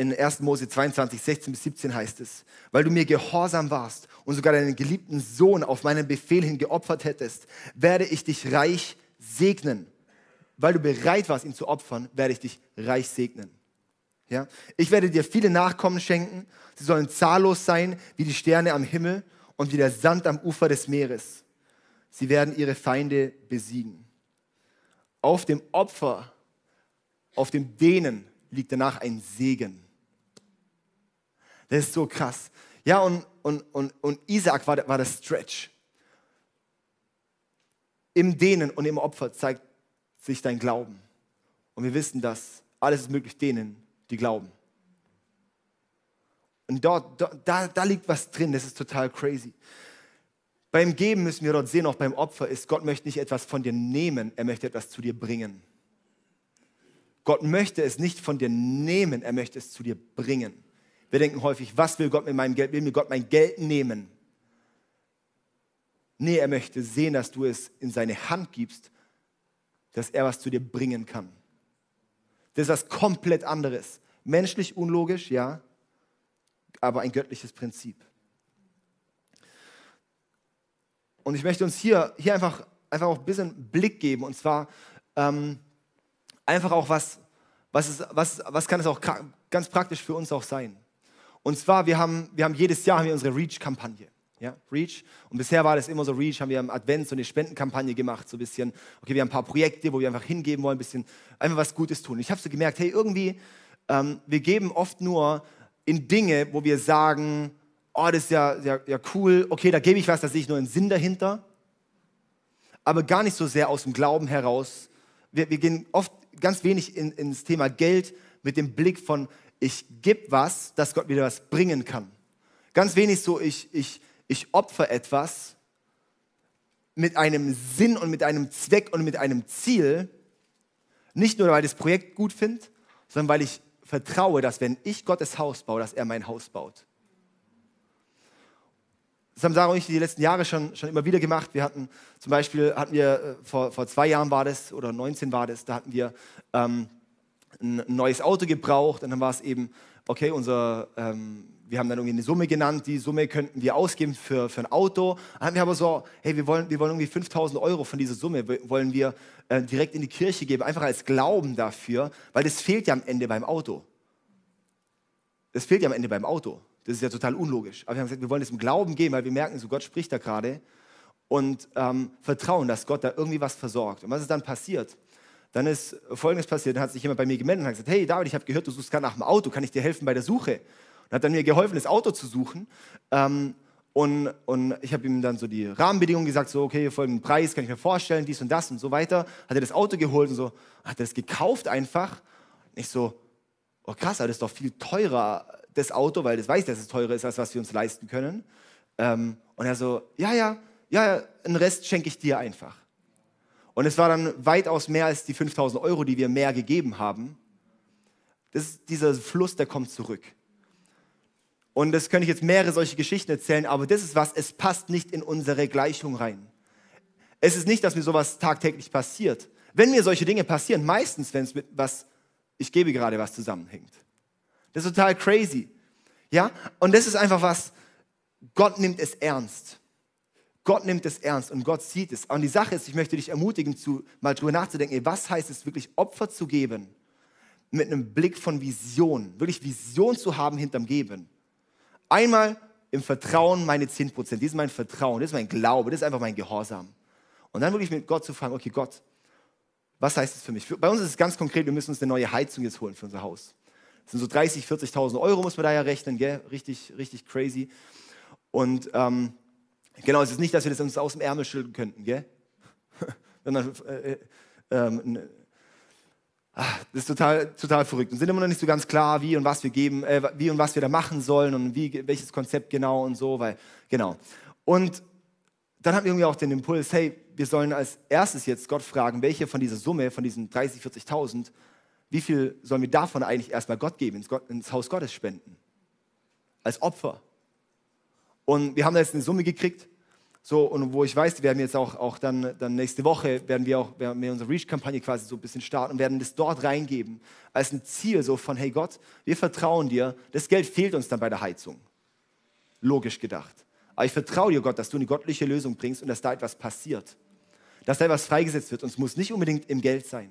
[0.00, 0.40] in 1.
[0.40, 4.74] Mose 22, 16 bis 17 heißt es, weil du mir gehorsam warst und sogar deinen
[4.74, 9.86] geliebten Sohn auf meinen Befehl hin geopfert hättest, werde ich dich reich segnen.
[10.56, 13.50] Weil du bereit warst, ihn zu opfern, werde ich dich reich segnen.
[14.30, 14.48] Ja?
[14.78, 16.46] Ich werde dir viele Nachkommen schenken.
[16.76, 19.22] Sie sollen zahllos sein wie die Sterne am Himmel
[19.56, 21.44] und wie der Sand am Ufer des Meeres.
[22.08, 24.06] Sie werden ihre Feinde besiegen.
[25.20, 26.32] Auf dem Opfer,
[27.34, 29.84] auf dem Dehnen liegt danach ein Segen.
[31.70, 32.50] Das ist so krass.
[32.84, 35.70] Ja, und, und, und, und Isaac war, war der Stretch.
[38.12, 39.62] Im Dehnen und im Opfer zeigt
[40.18, 41.00] sich dein Glauben.
[41.74, 43.76] Und wir wissen, dass alles ist möglich denen,
[44.10, 44.50] die glauben.
[46.66, 49.52] Und dort, da, da liegt was drin, das ist total crazy.
[50.72, 53.62] Beim Geben müssen wir dort sehen, auch beim Opfer ist, Gott möchte nicht etwas von
[53.62, 55.62] dir nehmen, er möchte etwas zu dir bringen.
[57.24, 60.64] Gott möchte es nicht von dir nehmen, er möchte es zu dir bringen.
[61.10, 62.72] Wir denken häufig, was will Gott mit meinem Geld?
[62.72, 64.10] Will mir Gott mein Geld nehmen?
[66.18, 68.90] Nee, er möchte sehen, dass du es in seine Hand gibst,
[69.92, 71.32] dass er was zu dir bringen kann.
[72.54, 74.00] Das ist was komplett anderes.
[74.24, 75.60] Menschlich unlogisch, ja,
[76.80, 78.04] aber ein göttliches Prinzip.
[81.22, 84.24] Und ich möchte uns hier, hier einfach, einfach auch ein bisschen Blick geben.
[84.24, 84.68] Und zwar
[85.16, 85.58] ähm,
[86.46, 87.18] einfach auch was,
[87.72, 89.00] was, ist, was, was kann es auch
[89.50, 90.79] ganz praktisch für uns auch sein.
[91.42, 94.08] Und zwar, wir haben, wir haben jedes Jahr haben wir unsere Reach-Kampagne.
[94.40, 95.04] Ja, Reach.
[95.28, 98.26] Und bisher war das immer so Reach, haben wir im Advent so eine Spendenkampagne gemacht,
[98.26, 98.72] so ein bisschen,
[99.02, 101.04] okay, wir haben ein paar Projekte, wo wir einfach hingeben wollen, ein bisschen,
[101.38, 102.18] einfach was Gutes tun.
[102.18, 103.38] Ich habe so gemerkt, hey, irgendwie,
[103.88, 105.44] ähm, wir geben oft nur
[105.84, 107.50] in Dinge, wo wir sagen,
[107.92, 110.48] oh, das ist ja, ja, ja cool, okay, da gebe ich was, da sehe ich
[110.48, 111.44] nur einen Sinn dahinter,
[112.82, 114.88] aber gar nicht so sehr aus dem Glauben heraus.
[115.32, 119.28] Wir, wir gehen oft ganz wenig in, ins Thema Geld mit dem Blick von,
[119.60, 122.10] ich gebe was, dass Gott wieder was bringen kann.
[122.72, 125.56] Ganz wenig so, ich, ich, ich opfer etwas
[126.94, 130.08] mit einem Sinn und mit einem Zweck und mit einem Ziel,
[131.14, 132.64] nicht nur, weil ich das Projekt gut finde,
[133.08, 136.86] sondern weil ich vertraue, dass wenn ich Gottes Haus baue, dass er mein Haus baut.
[139.34, 141.50] Das haben Sarah und ich die letzten Jahre schon, schon immer wieder gemacht.
[141.54, 145.32] Wir hatten zum Beispiel, hatten wir, äh, vor, vor zwei Jahren war das, oder 19
[145.32, 146.12] war das, da hatten wir
[146.52, 146.88] ähm,
[147.60, 149.70] ein neues Auto gebraucht und dann war es eben,
[150.06, 154.14] okay, unser, ähm, wir haben dann irgendwie eine Summe genannt, die Summe könnten wir ausgeben
[154.14, 155.16] für, für ein Auto.
[155.38, 158.14] Dann haben wir aber so, hey, wir wollen, wir wollen irgendwie 5000 Euro von dieser
[158.14, 159.14] Summe, wollen wir
[159.48, 163.02] äh, direkt in die Kirche geben, einfach als Glauben dafür, weil das fehlt ja am
[163.06, 163.84] Ende beim Auto.
[165.52, 166.60] Das fehlt ja am Ende beim Auto.
[166.84, 167.84] Das ist ja total unlogisch.
[167.86, 169.82] Aber wir haben gesagt, wir wollen es im Glauben geben, weil wir merken, so Gott
[169.82, 170.60] spricht da gerade
[171.28, 174.02] und ähm, vertrauen, dass Gott da irgendwie was versorgt.
[174.02, 174.96] Und was ist dann passiert?
[175.52, 178.06] Dann ist Folgendes passiert, dann hat sich jemand bei mir gemeldet und hat gesagt, hey
[178.06, 180.14] David, ich habe gehört, du suchst gerade nach einem Auto, kann ich dir helfen bei
[180.14, 180.60] der Suche?
[181.04, 182.68] Und hat dann mir geholfen, das Auto zu suchen.
[183.10, 183.54] Ähm,
[183.92, 187.64] und, und ich habe ihm dann so die Rahmenbedingungen gesagt, so okay, folgenden Preis kann
[187.64, 189.26] ich mir vorstellen, dies und das und so weiter.
[189.48, 190.52] Hat er das Auto geholt und so,
[190.84, 192.12] hat er das gekauft einfach.
[192.12, 193.20] Und ich so,
[193.84, 195.44] oh krass, aber das ist doch viel teurer,
[195.74, 198.44] das Auto, weil das weiß, dass es teurer ist, als was wir uns leisten können.
[198.98, 200.56] Ähm, und er so, ja, ja,
[200.90, 202.76] ja, einen Rest schenke ich dir einfach.
[203.74, 207.38] Und es war dann weitaus mehr als die 5000 Euro, die wir mehr gegeben haben.
[208.52, 210.22] Das ist dieser Fluss, der kommt zurück.
[211.72, 214.88] Und das könnte ich jetzt mehrere solche Geschichten erzählen, aber das ist was, es passt
[214.88, 216.46] nicht in unsere Gleichung rein.
[217.40, 219.48] Es ist nicht, dass mir sowas tagtäglich passiert.
[219.72, 222.06] Wenn mir solche Dinge passieren, meistens, wenn es mit was,
[222.58, 223.92] ich gebe gerade was zusammenhängt.
[224.72, 225.68] Das ist total crazy.
[226.30, 226.50] Ja?
[226.78, 227.72] Und das ist einfach was,
[228.54, 229.79] Gott nimmt es ernst.
[230.64, 232.26] Gott nimmt es ernst und Gott sieht es.
[232.26, 235.64] Und die Sache ist, ich möchte dich ermutigen, zu, mal drüber nachzudenken, was heißt es
[235.64, 236.88] wirklich, Opfer zu geben
[237.70, 241.28] mit einem Blick von Vision, wirklich Vision zu haben hinterm Geben.
[242.08, 242.56] Einmal
[242.90, 246.20] im Vertrauen meine 10%, das ist mein Vertrauen, das ist mein Glaube, das ist einfach
[246.20, 246.92] mein Gehorsam.
[247.52, 249.02] Und dann wirklich mit Gott zu fragen, okay Gott,
[250.00, 250.66] was heißt es für mich?
[250.78, 253.06] Bei uns ist es ganz konkret, wir müssen uns eine neue Heizung jetzt holen für
[253.06, 253.54] unser Haus.
[254.04, 256.40] Das sind so 30, 40.000 Euro, muss man da ja rechnen, gell?
[256.50, 257.68] Richtig, richtig crazy.
[258.50, 259.34] Und ähm,
[260.04, 262.24] genau, es ist nicht, dass wir das uns aus dem Ärmel schütteln könnten, gell?
[263.44, 264.18] Sondern, äh, äh,
[264.70, 265.18] ähm,
[266.54, 268.12] ach, das ist total, total verrückt.
[268.12, 270.50] Und sind immer noch nicht so ganz klar, wie und was wir geben, äh, wie
[270.50, 273.56] und was wir da machen sollen und wie, welches Konzept genau und so, weil,
[273.88, 274.16] genau.
[274.64, 275.02] Und
[275.80, 279.22] dann haben wir irgendwie auch den Impuls, hey, wir sollen als erstes jetzt Gott fragen,
[279.22, 281.50] welche von dieser Summe, von diesen 30, 40.000,
[282.10, 285.56] wie viel sollen wir davon eigentlich erstmal Gott geben, ins, Gott, ins Haus Gottes spenden?
[286.62, 287.22] Als Opfer.
[288.44, 289.88] Und wir haben da jetzt eine Summe gekriegt,
[290.42, 293.66] so, und wo ich weiß, wir werden jetzt auch, auch dann, dann nächste Woche, werden
[293.66, 296.64] wir auch werden wir unsere Reach-Kampagne quasi so ein bisschen starten und werden das dort
[296.64, 297.20] reingeben,
[297.52, 301.20] als ein Ziel so von, hey Gott, wir vertrauen dir, das Geld fehlt uns dann
[301.20, 301.78] bei der Heizung.
[302.80, 303.54] Logisch gedacht.
[303.94, 306.54] Aber ich vertraue dir, Gott, dass du eine göttliche Lösung bringst und dass da etwas
[306.54, 307.16] passiert.
[307.84, 308.82] Dass da etwas freigesetzt wird.
[308.82, 310.30] Und es muss nicht unbedingt im Geld sein.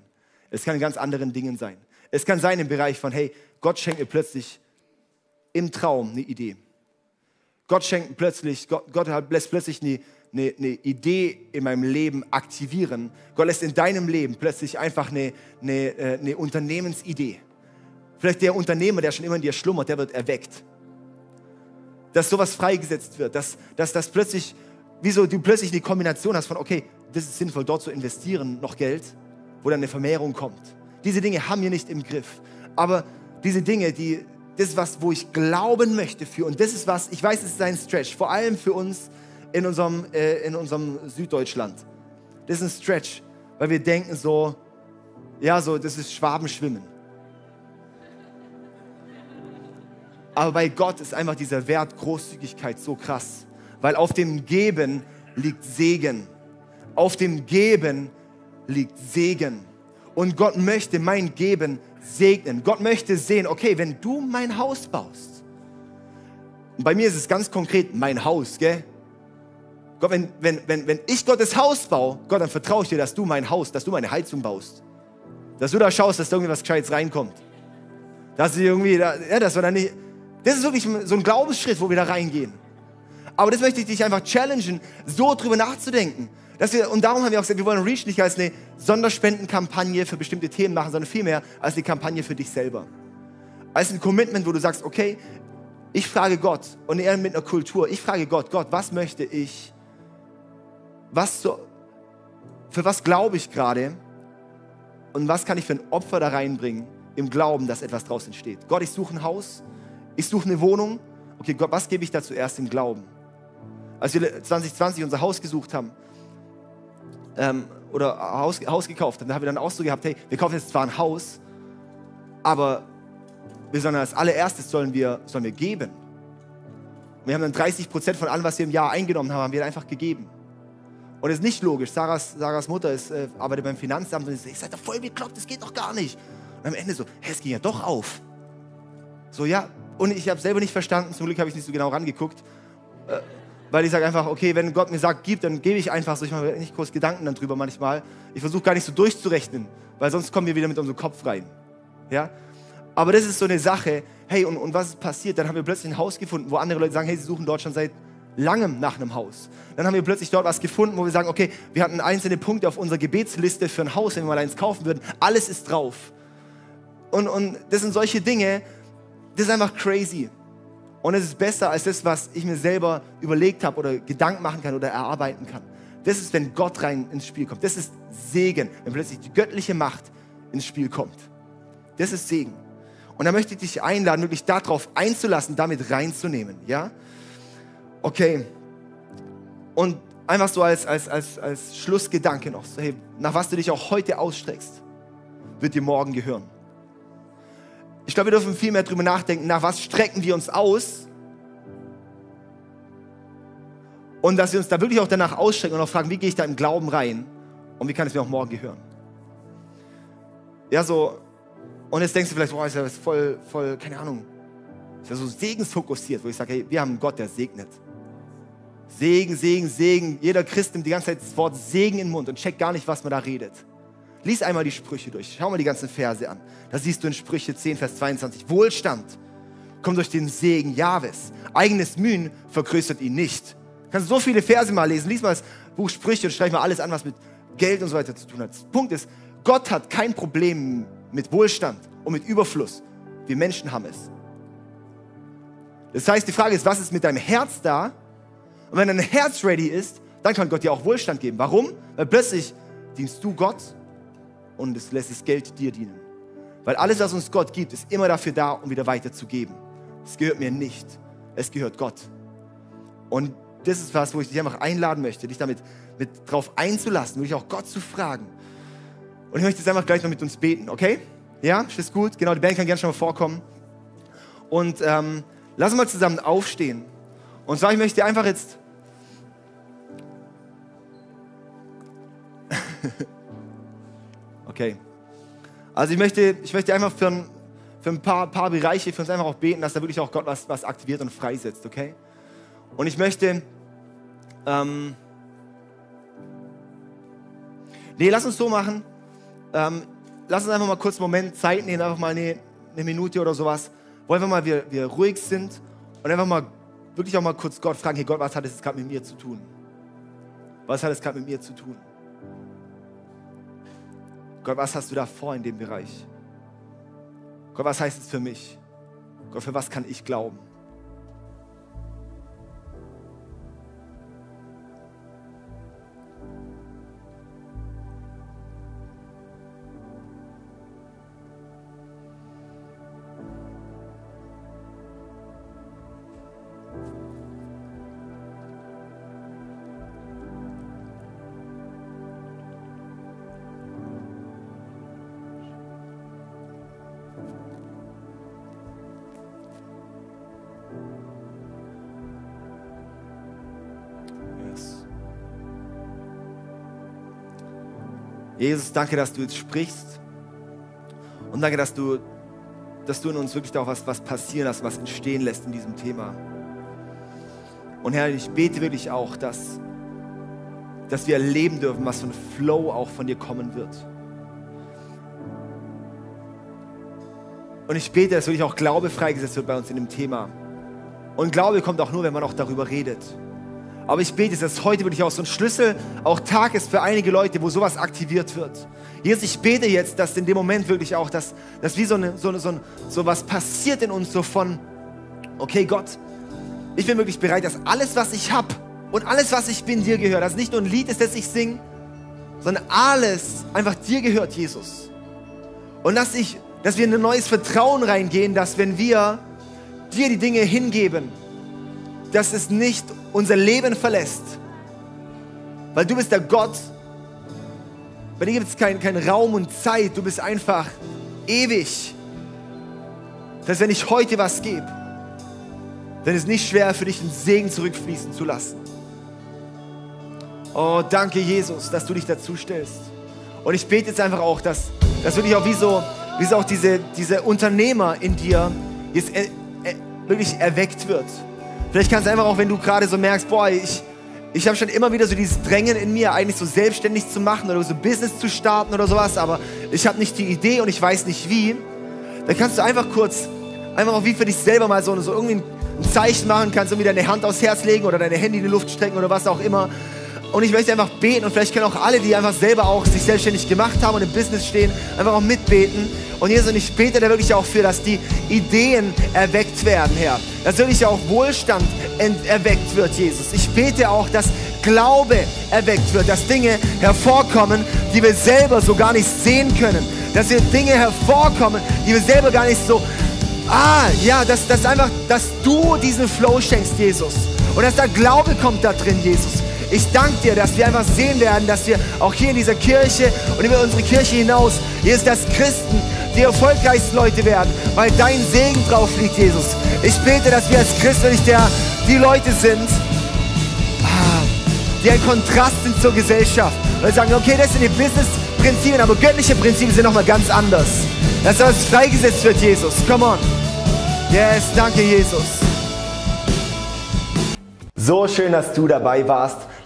[0.50, 1.78] Es kann in ganz anderen Dingen sein.
[2.10, 3.32] Es kann sein im Bereich von, hey,
[3.62, 4.60] Gott schenkt mir plötzlich
[5.54, 6.56] im Traum eine Idee.
[7.70, 10.00] Gott schenkt plötzlich, Gott, Gott lässt plötzlich eine,
[10.34, 13.12] eine, eine, Idee in meinem Leben aktivieren.
[13.36, 17.40] Gott lässt in deinem Leben plötzlich einfach eine, eine, äh, eine Unternehmensidee.
[18.18, 20.66] Vielleicht der Unternehmer, der schon immer in dir schlummert, der wird erweckt
[22.14, 24.56] dass sowas freigesetzt wird, dass, dass das plötzlich,
[25.02, 28.76] wieso du plötzlich eine Kombination hast von, okay, das ist sinnvoll, dort zu investieren, noch
[28.76, 29.04] Geld,
[29.64, 30.62] wo dann eine Vermehrung kommt.
[31.04, 32.42] Diese Dinge haben wir nicht im Griff.
[32.76, 33.04] Aber
[33.44, 34.26] diese Dinge, die,
[34.60, 36.46] das ist was, wo ich glauben möchte für.
[36.46, 39.10] Und das ist was, ich weiß, es ist ein Stretch, vor allem für uns
[39.54, 41.76] in unserem, äh, in unserem Süddeutschland.
[42.46, 43.24] Das ist ein Stretch,
[43.58, 44.54] weil wir denken so,
[45.40, 46.84] ja, so, das ist Schwabenschwimmen.
[50.36, 53.46] Aber bei Gott ist einfach dieser Wert Großzügigkeit so krass,
[53.80, 55.04] weil auf dem Geben
[55.36, 56.28] liegt Segen.
[56.96, 58.10] Auf dem Geben
[58.68, 59.69] liegt Segen.
[60.20, 62.62] Und Gott möchte mein Geben segnen.
[62.66, 65.46] Gott möchte sehen, okay, wenn du mein Haus baust,
[66.78, 68.84] und bei mir ist es ganz konkret mein Haus, gell?
[70.02, 73.14] Gott, wenn, wenn, wenn, wenn ich Gottes Haus baue, Gott, dann vertraue ich dir, dass
[73.14, 74.84] du mein Haus, dass du meine Heizung baust.
[75.58, 77.36] Dass du da schaust, dass da irgendwie was Gescheites reinkommt.
[78.36, 79.94] Dass du irgendwie, da, ja, dass wir dann nicht,
[80.44, 82.52] das ist wirklich so ein Glaubensschritt, wo wir da reingehen.
[83.38, 86.28] Aber das möchte ich dich einfach challengen, so drüber nachzudenken.
[86.60, 90.06] Dass wir, und darum haben wir auch gesagt, wir wollen Reach nicht als eine Sonderspendenkampagne
[90.06, 92.86] für bestimmte Themen machen, sondern vielmehr als eine Kampagne für dich selber.
[93.74, 95.18] Als ein Commitment, wo du sagst, okay,
[95.94, 99.74] ich frage Gott und eher mit einer Kultur, ich frage Gott, Gott, was möchte ich,
[101.12, 101.60] was so,
[102.70, 103.96] für was glaube ich gerade
[105.14, 106.86] und was kann ich für ein Opfer da reinbringen
[107.16, 108.68] im Glauben, dass etwas draus entsteht.
[108.68, 109.64] Gott, ich suche ein Haus,
[110.18, 111.00] ich suche eine Wohnung.
[111.40, 113.06] Okay, Gott, was gebe ich da zuerst im Glauben?
[114.02, 115.92] Als wir 2020 unser Haus gesucht haben
[117.40, 120.38] ähm, oder Haus, Haus gekauft haben, da haben wir dann auch so gehabt, hey, wir
[120.38, 121.40] kaufen jetzt zwar ein Haus,
[122.44, 122.84] aber
[123.72, 125.90] wir sollen als allererstes sollen wir, sollen wir geben.
[127.26, 129.66] Wir haben dann 30 Prozent von allem, was wir im Jahr eingenommen haben, haben wir
[129.66, 130.28] einfach gegeben.
[131.22, 131.92] Und es ist nicht logisch.
[131.92, 135.00] Sarahs, Sarahs Mutter ist, äh, arbeitet beim Finanzamt und ich sage, ihr seid doch voll
[135.00, 136.18] bekloppt, das geht doch gar nicht.
[136.62, 138.22] Und am Ende so, hey, es ging ja doch auf.
[139.32, 141.90] So, ja, und ich habe selber nicht verstanden, zum Glück habe ich nicht so genau
[141.90, 142.44] rangeguckt,
[143.08, 143.20] äh,
[143.72, 146.26] weil ich sage einfach, okay, wenn Gott mir sagt, gib, dann gebe ich einfach so.
[146.26, 148.02] Ich mache nicht groß Gedanken dann drüber manchmal.
[148.34, 149.68] Ich versuche gar nicht so durchzurechnen,
[150.00, 151.46] weil sonst kommen wir wieder mit unserem Kopf rein.
[152.10, 152.30] Ja?
[152.96, 155.38] Aber das ist so eine Sache, hey, und, und was ist passiert?
[155.38, 157.62] Dann haben wir plötzlich ein Haus gefunden, wo andere Leute sagen, hey, sie suchen dort
[157.62, 157.92] schon seit
[158.36, 159.50] langem nach einem Haus.
[159.76, 162.68] Dann haben wir plötzlich dort was gefunden, wo wir sagen, okay, wir hatten einzelne Punkte
[162.68, 165.02] auf unserer Gebetsliste für ein Haus, wenn wir mal eins kaufen würden.
[165.20, 166.12] Alles ist drauf.
[167.12, 168.62] Und, und das sind solche Dinge,
[169.36, 170.30] das ist einfach crazy.
[171.02, 174.62] Und es ist besser als das, was ich mir selber überlegt habe oder Gedanken machen
[174.62, 175.62] kann oder erarbeiten kann.
[176.04, 177.64] Das ist, wenn Gott rein ins Spiel kommt.
[177.64, 177.92] Das ist
[178.32, 180.04] Segen, wenn plötzlich die göttliche Macht
[180.52, 181.18] ins Spiel kommt.
[181.98, 182.54] Das ist Segen.
[183.18, 186.58] Und da möchte ich dich einladen, wirklich darauf einzulassen, damit reinzunehmen.
[186.66, 186.92] Ja?
[188.02, 188.46] Okay.
[189.76, 193.70] Und einfach so als, als, als, als Schlussgedanke noch, so, hey, nach was du dich
[193.72, 194.82] auch heute ausstreckst,
[195.60, 196.44] wird dir morgen gehören.
[198.10, 201.08] Ich glaube, wir dürfen viel mehr darüber nachdenken, nach was strecken wir uns aus.
[204.20, 206.34] Und dass wir uns da wirklich auch danach ausstrecken und auch fragen, wie gehe ich
[206.34, 207.28] da im Glauben rein
[207.78, 208.80] und wie kann es mir auch morgen gehören.
[210.72, 211.20] Ja, so,
[211.92, 214.26] und jetzt denkst du vielleicht, boah, ist ja voll, voll, keine Ahnung,
[215.04, 217.70] ist ja so segensfokussiert, wo ich sage, hey, wir haben einen Gott, der segnet.
[218.88, 220.18] Segen, Segen, Segen.
[220.20, 222.72] Jeder Christ nimmt die ganze Zeit das Wort Segen in den Mund und checkt gar
[222.72, 223.54] nicht, was man da redet.
[224.24, 225.38] Lies einmal die Sprüche durch.
[225.38, 226.40] Schau mal die ganzen Verse an.
[226.72, 228.50] Da siehst du in Sprüche 10, Vers 22.
[228.50, 229.06] Wohlstand
[229.82, 231.32] kommt durch den Segen Jahwes.
[231.54, 233.52] Eigenes Mühen vergrößert ihn nicht.
[233.86, 235.10] Du kannst so viele Verse mal lesen.
[235.10, 235.44] Lies mal das
[235.76, 237.16] Buch Sprüche und schreib mal alles an, was mit
[237.58, 238.52] Geld und so weiter zu tun hat.
[238.72, 239.08] Punkt ist,
[239.44, 242.84] Gott hat kein Problem mit Wohlstand und mit Überfluss.
[243.26, 244.10] Wir Menschen haben es.
[245.94, 247.94] Das heißt, die Frage ist, was ist mit deinem Herz da?
[248.70, 251.38] Und wenn dein Herz ready ist, dann kann Gott dir auch Wohlstand geben.
[251.38, 251.74] Warum?
[251.96, 252.54] Weil plötzlich
[252.98, 253.76] dienst du Gott
[254.60, 256.00] und es lässt das Geld dir dienen.
[256.66, 259.56] Weil alles, was uns Gott gibt, ist immer dafür da, um wieder weiterzugeben.
[260.06, 260.86] Es gehört mir nicht.
[261.36, 261.96] Es gehört Gott.
[263.10, 263.34] Und
[263.64, 265.60] das ist was, wo ich dich einfach einladen möchte, dich damit
[265.98, 268.28] mit drauf einzulassen, wirklich auch Gott zu fragen.
[269.32, 271.00] Und ich möchte jetzt einfach gleich noch mit uns beten, okay?
[271.42, 272.18] Ja, ist gut?
[272.18, 273.42] Genau, die Band kann gerne schon mal vorkommen.
[274.50, 275.24] Und ähm,
[275.56, 276.84] lass uns mal zusammen aufstehen.
[277.46, 278.58] Und zwar, ich möchte einfach jetzt
[284.60, 284.76] okay.
[285.74, 287.30] Also ich möchte, ich möchte einfach für ein,
[287.82, 290.26] für ein paar, paar Bereiche für uns einfach auch beten, dass da wirklich auch Gott
[290.26, 291.96] was, was aktiviert und freisetzt, okay?
[292.76, 293.42] Und ich möchte,
[294.46, 294.96] ähm,
[297.98, 298.84] nee, lass uns so machen.
[299.54, 299.84] Ähm,
[300.28, 302.38] lass uns einfach mal kurz einen Moment Zeit nehmen, einfach mal eine,
[302.74, 303.72] eine Minute oder sowas,
[304.08, 305.62] wo einfach mal wir, wir ruhig sind
[306.04, 306.46] und einfach mal
[306.96, 309.16] wirklich auch mal kurz Gott fragen, hey Gott, was hat es gerade mit mir zu
[309.16, 309.40] tun?
[310.68, 311.76] Was hat es gerade mit mir zu tun?
[314.50, 316.08] Gott, was hast du da vor in dem Bereich?
[317.54, 318.58] Gott, was heißt es für mich?
[319.30, 320.40] Gott, für was kann ich glauben?
[358.60, 360.02] Jesus, danke, dass du jetzt sprichst.
[361.32, 362.00] Und danke, dass du,
[362.86, 365.78] dass du in uns wirklich auch was, was passieren lässt, was entstehen lässt in diesem
[365.78, 366.14] Thema.
[367.84, 369.62] Und Herr, ich bete wirklich auch, dass,
[370.90, 373.88] dass wir erleben dürfen, was für ein Flow auch von dir kommen wird.
[377.70, 380.28] Und ich bete, dass wirklich auch Glaube freigesetzt wird bei uns in dem Thema.
[381.16, 383.06] Und Glaube kommt auch nur, wenn man auch darüber redet.
[383.90, 387.10] Aber ich bete, dass heute wirklich auch so ein Schlüssel, auch Tag ist für einige
[387.10, 388.68] Leute, wo sowas aktiviert wird.
[389.02, 392.16] Jesus, ich bete jetzt, dass in dem Moment wirklich auch, dass, dass wie so, eine,
[392.16, 394.60] so, eine, so, ein, so was passiert in uns, so von,
[395.40, 395.98] okay Gott,
[396.76, 398.50] ich bin wirklich bereit, dass alles, was ich habe
[398.92, 400.22] und alles, was ich bin, dir gehört.
[400.22, 401.60] Dass nicht nur ein Lied ist, das ich singe,
[402.42, 404.92] sondern alles einfach dir gehört, Jesus.
[405.82, 409.18] Und dass, ich, dass wir in ein neues Vertrauen reingehen, dass wenn wir
[409.92, 411.12] dir die Dinge hingeben,
[412.12, 414.24] dass es nicht unser Leben verlässt.
[415.74, 416.58] Weil du bist der Gott,
[418.18, 420.68] bei dir gibt es keinen kein Raum und Zeit, du bist einfach
[421.28, 421.96] ewig.
[423.42, 424.66] Das heißt, wenn ich heute was gebe,
[426.04, 428.58] dann ist es nicht schwer für dich, den Segen zurückfließen zu lassen.
[430.54, 432.82] Oh, danke Jesus, dass du dich dazu stellst.
[433.44, 434.70] Und ich bete jetzt einfach auch, dass,
[435.04, 435.82] dass wirklich auch wie so,
[436.18, 438.52] wie so auch diese, diese Unternehmer in dir
[438.94, 439.26] jetzt er,
[439.64, 439.76] er,
[440.08, 441.06] wirklich erweckt wird.
[441.72, 443.84] Vielleicht kannst du einfach auch, wenn du gerade so merkst, boah, ich,
[444.34, 447.50] ich habe schon immer wieder so dieses Drängen in mir, eigentlich so selbstständig zu machen
[447.50, 449.40] oder so Business zu starten oder sowas, aber
[449.72, 451.56] ich habe nicht die Idee und ich weiß nicht wie.
[452.26, 453.28] Dann kannst du einfach kurz,
[453.76, 455.44] einfach auch wie für dich selber mal so, so irgendwie ein
[455.92, 458.70] Zeichen machen, kannst irgendwie deine Hand aufs Herz legen oder deine Hände in die Luft
[458.72, 459.70] strecken oder was auch immer.
[460.32, 463.02] Und ich möchte einfach beten und vielleicht können auch alle, die einfach selber auch sich
[463.02, 465.88] selbstständig gemacht haben und im Business stehen, einfach auch mitbeten.
[466.20, 467.98] Und Jesus, und ich bete da wirklich auch für, dass die
[468.30, 470.20] Ideen erweckt werden, Herr.
[470.44, 471.64] Dass wirklich auch Wohlstand
[471.98, 473.34] erweckt wird, Jesus.
[473.34, 474.26] Ich bete auch, dass
[474.62, 475.18] Glaube
[475.50, 479.86] erweckt wird, dass Dinge hervorkommen, die wir selber so gar nicht sehen können.
[480.14, 482.82] Dass wir Dinge hervorkommen, die wir selber gar nicht so,
[483.48, 487.14] ah, ja, dass, dass einfach, dass du diesen Flow schenkst, Jesus.
[487.56, 489.39] Und dass da Glaube kommt da drin, Jesus.
[489.72, 493.12] Ich danke dir, dass wir einfach sehen werden, dass wir auch hier in dieser Kirche
[493.38, 495.82] und über unsere Kirche hinaus, hier ist das Christen,
[496.16, 499.56] die erfolgreichsten Leute werden, weil dein Segen drauf liegt, Jesus.
[499.84, 501.48] Ich bete, dass wir als Christen wirklich der,
[501.88, 502.68] die Leute sind,
[503.84, 504.24] ah,
[504.84, 506.56] die ein Kontrast sind zur Gesellschaft.
[506.84, 510.68] Und sagen, okay, das sind die Business-Prinzipien, aber göttliche Prinzipien sind nochmal ganz anders.
[511.24, 512.74] Dass das freigesetzt wird, Jesus.
[512.88, 513.18] Come on.
[514.12, 515.26] Yes, danke, Jesus.
[517.76, 519.49] So schön, dass du dabei warst.